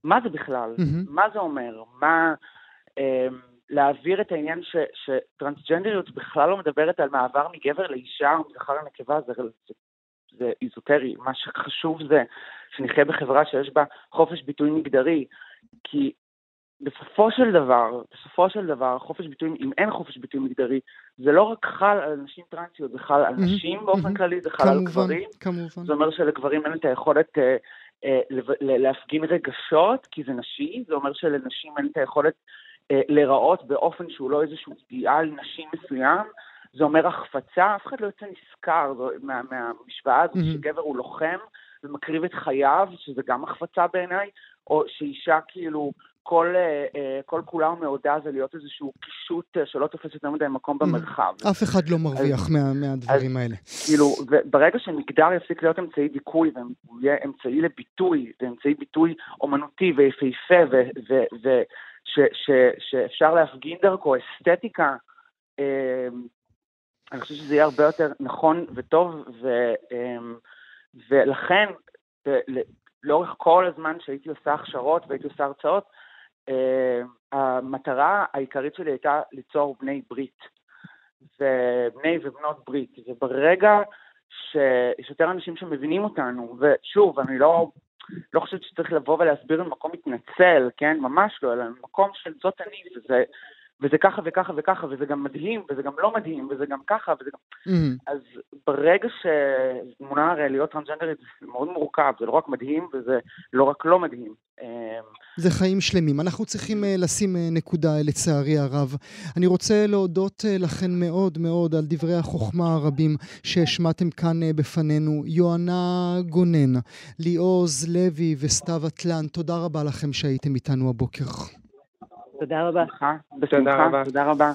מה 0.05 0.19
זה 0.23 0.29
בכלל, 0.29 0.75
mm-hmm. 0.79 1.11
מה 1.11 1.23
זה 1.33 1.39
אומר, 1.39 1.83
מה... 2.01 2.35
להעביר 3.71 4.21
את 4.21 4.33
העניין 4.33 4.63
ש, 4.63 4.77
שטרנסג'נדריות 4.95 6.11
בכלל 6.11 6.51
לא 6.51 6.57
מדברת 6.57 7.01
על 7.01 7.09
מעבר 7.09 7.49
מגבר 7.53 7.87
לאישה 7.87 8.33
או 8.37 8.45
מזכר 8.51 8.73
לנקבה, 8.83 9.21
זה, 9.21 9.33
זה, 9.37 9.75
זה 10.39 10.53
איזוטרי. 10.63 11.15
מה 11.19 11.35
שחשוב 11.35 11.99
זה 12.09 12.23
שנחיה 12.77 13.05
בחברה 13.05 13.45
שיש 13.47 13.71
בה 13.71 13.85
חופש 14.13 14.43
ביטוי 14.43 14.71
מגדרי, 14.71 15.27
כי 15.85 16.13
בסופו 16.81 17.31
של 17.31 17.53
דבר, 17.53 18.03
בסופו 18.15 18.51
של 18.51 18.67
דבר, 18.67 18.99
חופש 18.99 19.27
ביטוי, 19.27 19.57
אם 19.61 19.71
אין 19.79 19.91
חופש 19.91 20.17
ביטוי 20.17 20.41
מגדרי, 20.41 20.81
זה 21.19 21.33
לא 21.33 21.43
רק 21.43 21.67
חל 21.67 21.99
על 21.99 22.17
נשים 22.17 22.45
טרנסיות, 22.49 22.91
זה 22.91 22.99
חל 22.99 23.25
על 23.25 23.35
נשים 23.35 23.81
mm-hmm, 23.81 23.85
באופן 23.85 24.13
mm-hmm, 24.13 24.17
כללי, 24.17 24.41
זה 24.41 24.51
חל 24.51 24.65
כמובן, 24.65 24.79
על 24.79 24.85
גברים. 24.85 25.29
כמובן. 25.41 25.87
זה 25.87 25.93
אומר 25.93 26.11
שלגברים 26.11 26.67
אין 26.67 26.75
את 26.75 26.85
היכולת 26.85 27.39
אה, 27.39 27.57
אה, 28.05 28.21
להפגין 28.61 29.25
רגשות, 29.25 30.07
כי 30.11 30.23
זה 30.25 30.33
נשי, 30.33 30.85
זה 30.87 30.95
אומר 30.95 31.13
שלנשים 31.13 31.73
אין 31.79 31.89
את 31.93 31.97
היכולת 31.97 32.35
להיראות 32.93 33.67
באופן 33.67 34.05
שהוא 34.11 34.31
לא 34.31 34.43
איזשהו 34.43 34.73
אידיאל 34.73 35.31
נשי 35.41 35.65
מסוים, 35.75 36.27
זה 36.77 36.85
אומר 36.85 37.07
החפצה, 37.07 37.77
אף 37.77 37.87
אחד 37.87 38.01
לא 38.01 38.07
יוצא 38.07 38.27
נשכר 38.27 38.93
מה, 39.23 39.41
מהמשוואה 39.51 40.23
הזאת 40.23 40.37
mm-hmm. 40.37 40.55
שגבר 40.55 40.81
הוא 40.81 40.97
לוחם 40.97 41.39
ומקריב 41.85 42.25
את 42.25 42.35
חייו, 42.35 42.89
שזה 42.97 43.23
גם 43.27 43.45
החפצה 43.45 43.87
בעיניי, 43.93 44.31
או 44.67 44.83
שאישה 44.89 45.39
כאילו 45.49 45.93
כל, 46.23 46.55
אה, 46.57 46.87
אה, 46.97 47.21
כל 47.27 47.43
כולה 47.45 47.67
הוא 47.67 47.79
מעודה 47.79 48.17
זה 48.25 48.31
להיות 48.31 48.55
איזשהו 48.55 48.93
קישוט 49.01 49.57
שלא 49.65 49.87
תופס 49.87 50.15
יותר 50.15 50.31
מדי 50.31 50.45
מקום 50.49 50.79
במרחב. 50.79 51.33
אף 51.51 51.63
אחד 51.63 51.89
לא 51.89 51.99
מרוויח 51.99 52.41
אז, 52.41 52.51
מה, 52.51 52.73
מהדברים 52.75 53.37
אז, 53.37 53.43
האלה. 53.43 53.57
כאילו, 53.87 54.07
ברגע 54.45 54.79
שמגדר 54.79 55.33
יפסיק 55.37 55.63
להיות 55.63 55.79
אמצעי 55.79 56.09
דיכוי 56.09 56.51
והוא 56.55 57.01
יהיה 57.01 57.17
אמצעי 57.25 57.61
לביטוי, 57.61 58.33
זה 58.41 58.49
אמצעי 58.49 58.75
ביטוי 58.75 59.15
אומנותי 59.41 59.93
ויפהפה 59.97 60.77
ש, 62.15 62.19
ש, 62.33 62.51
שאפשר 62.79 63.35
להפגין 63.35 63.79
דרכו 63.83 64.15
אסתטיקה, 64.17 64.97
אמ, 65.59 66.27
אני 67.13 67.21
חושב 67.21 67.35
שזה 67.35 67.55
יהיה 67.55 67.65
הרבה 67.65 67.85
יותר 67.85 68.13
נכון 68.21 68.67
וטוב, 68.75 69.25
ו, 69.43 69.73
אמ, 69.93 70.37
ולכן, 71.11 71.67
לאורך 73.03 73.35
כל 73.39 73.67
הזמן 73.67 73.97
שהייתי 74.01 74.29
עושה 74.29 74.55
הכשרות 74.55 75.03
והייתי 75.09 75.27
עושה 75.27 75.45
הרצאות, 75.45 75.85
אמ, 76.49 76.55
המטרה 77.33 78.25
העיקרית 78.33 78.75
שלי 78.75 78.91
הייתה 78.91 79.23
ליצור 79.33 79.77
בני 79.81 80.03
ברית, 80.11 80.39
ובני 81.41 82.19
ובנות 82.23 82.65
ברית, 82.67 82.97
וברגע 83.09 83.79
שיש 84.31 85.11
יותר 85.11 85.31
אנשים 85.31 85.57
שמבינים 85.57 86.05
אותנו, 86.05 86.57
ושוב, 86.61 87.21
אני 87.21 87.39
לא 87.39 87.69
לא 88.35 88.41
חושבת 88.41 88.63
שצריך 88.63 88.93
לבוא 88.93 89.19
ולהסביר 89.19 89.63
ממקום 89.63 89.91
מתנצל, 89.93 90.71
כן? 90.77 90.97
ממש 91.01 91.41
לא, 91.43 91.53
אלא 91.53 91.65
ממקום 91.65 92.11
של 92.15 92.33
זאת 92.43 92.61
אני, 92.61 92.83
וזה, 92.97 93.23
וזה 93.85 93.99
ככה 93.99 94.23
וככה 94.25 94.53
וככה, 94.57 94.87
וזה 94.87 95.07
גם 95.07 95.25
מדהים, 95.25 95.63
וזה 95.71 95.83
גם 95.83 95.93
לא 95.99 96.15
מדהים, 96.15 96.49
וזה 96.51 96.67
גם 96.67 96.79
ככה, 96.87 97.13
וזה 97.21 97.31
גם... 97.35 97.73
Mm-hmm. 97.73 98.13
אז 98.13 98.19
ברגע 98.67 99.09
שתמונה 99.21 100.31
הרי 100.31 100.49
להיות 100.49 100.71
טרנסג'נדרית 100.73 101.19
זה 101.41 101.47
מאוד 101.47 101.69
מורכב, 101.69 102.13
זה 102.21 102.27
לא 102.27 102.31
רק 102.31 102.49
מדהים, 102.49 102.89
וזה 102.93 103.19
לא 103.53 103.65
רק 103.65 103.85
לא 103.85 103.99
מדהים. 103.99 104.35
אמ, 104.63 104.67
זה 105.37 105.51
חיים 105.51 105.81
שלמים. 105.81 106.21
אנחנו 106.21 106.45
צריכים 106.45 106.85
uh, 106.85 106.87
לשים 106.99 107.37
uh, 107.37 107.39
נקודה, 107.55 107.91
לצערי 108.05 108.59
הרב. 108.59 108.97
אני 109.37 109.47
רוצה 109.47 109.87
להודות 109.89 110.45
uh, 110.45 110.63
לכן 110.63 110.91
מאוד 111.01 111.39
מאוד 111.39 111.75
על 111.75 111.85
דברי 111.85 112.15
החוכמה 112.15 112.75
הרבים 112.75 113.17
שהשמעתם 113.43 114.11
כאן 114.11 114.41
בפנינו. 114.57 115.23
יוהנה 115.27 116.17
גונן, 116.29 116.73
ליעוז 117.19 117.95
לוי 117.95 118.37
וסתיו 118.41 118.87
אטלן, 118.87 119.27
תודה 119.33 119.57
רבה 119.57 119.85
לכם 119.85 120.13
שהייתם 120.13 120.55
איתנו 120.55 120.91
הבוקר. 120.91 121.25
תודה 122.41 122.69
רבה. 122.69 122.85
בשמחה, 123.39 123.89
תודה 124.05 124.25
רבה. 124.25 124.53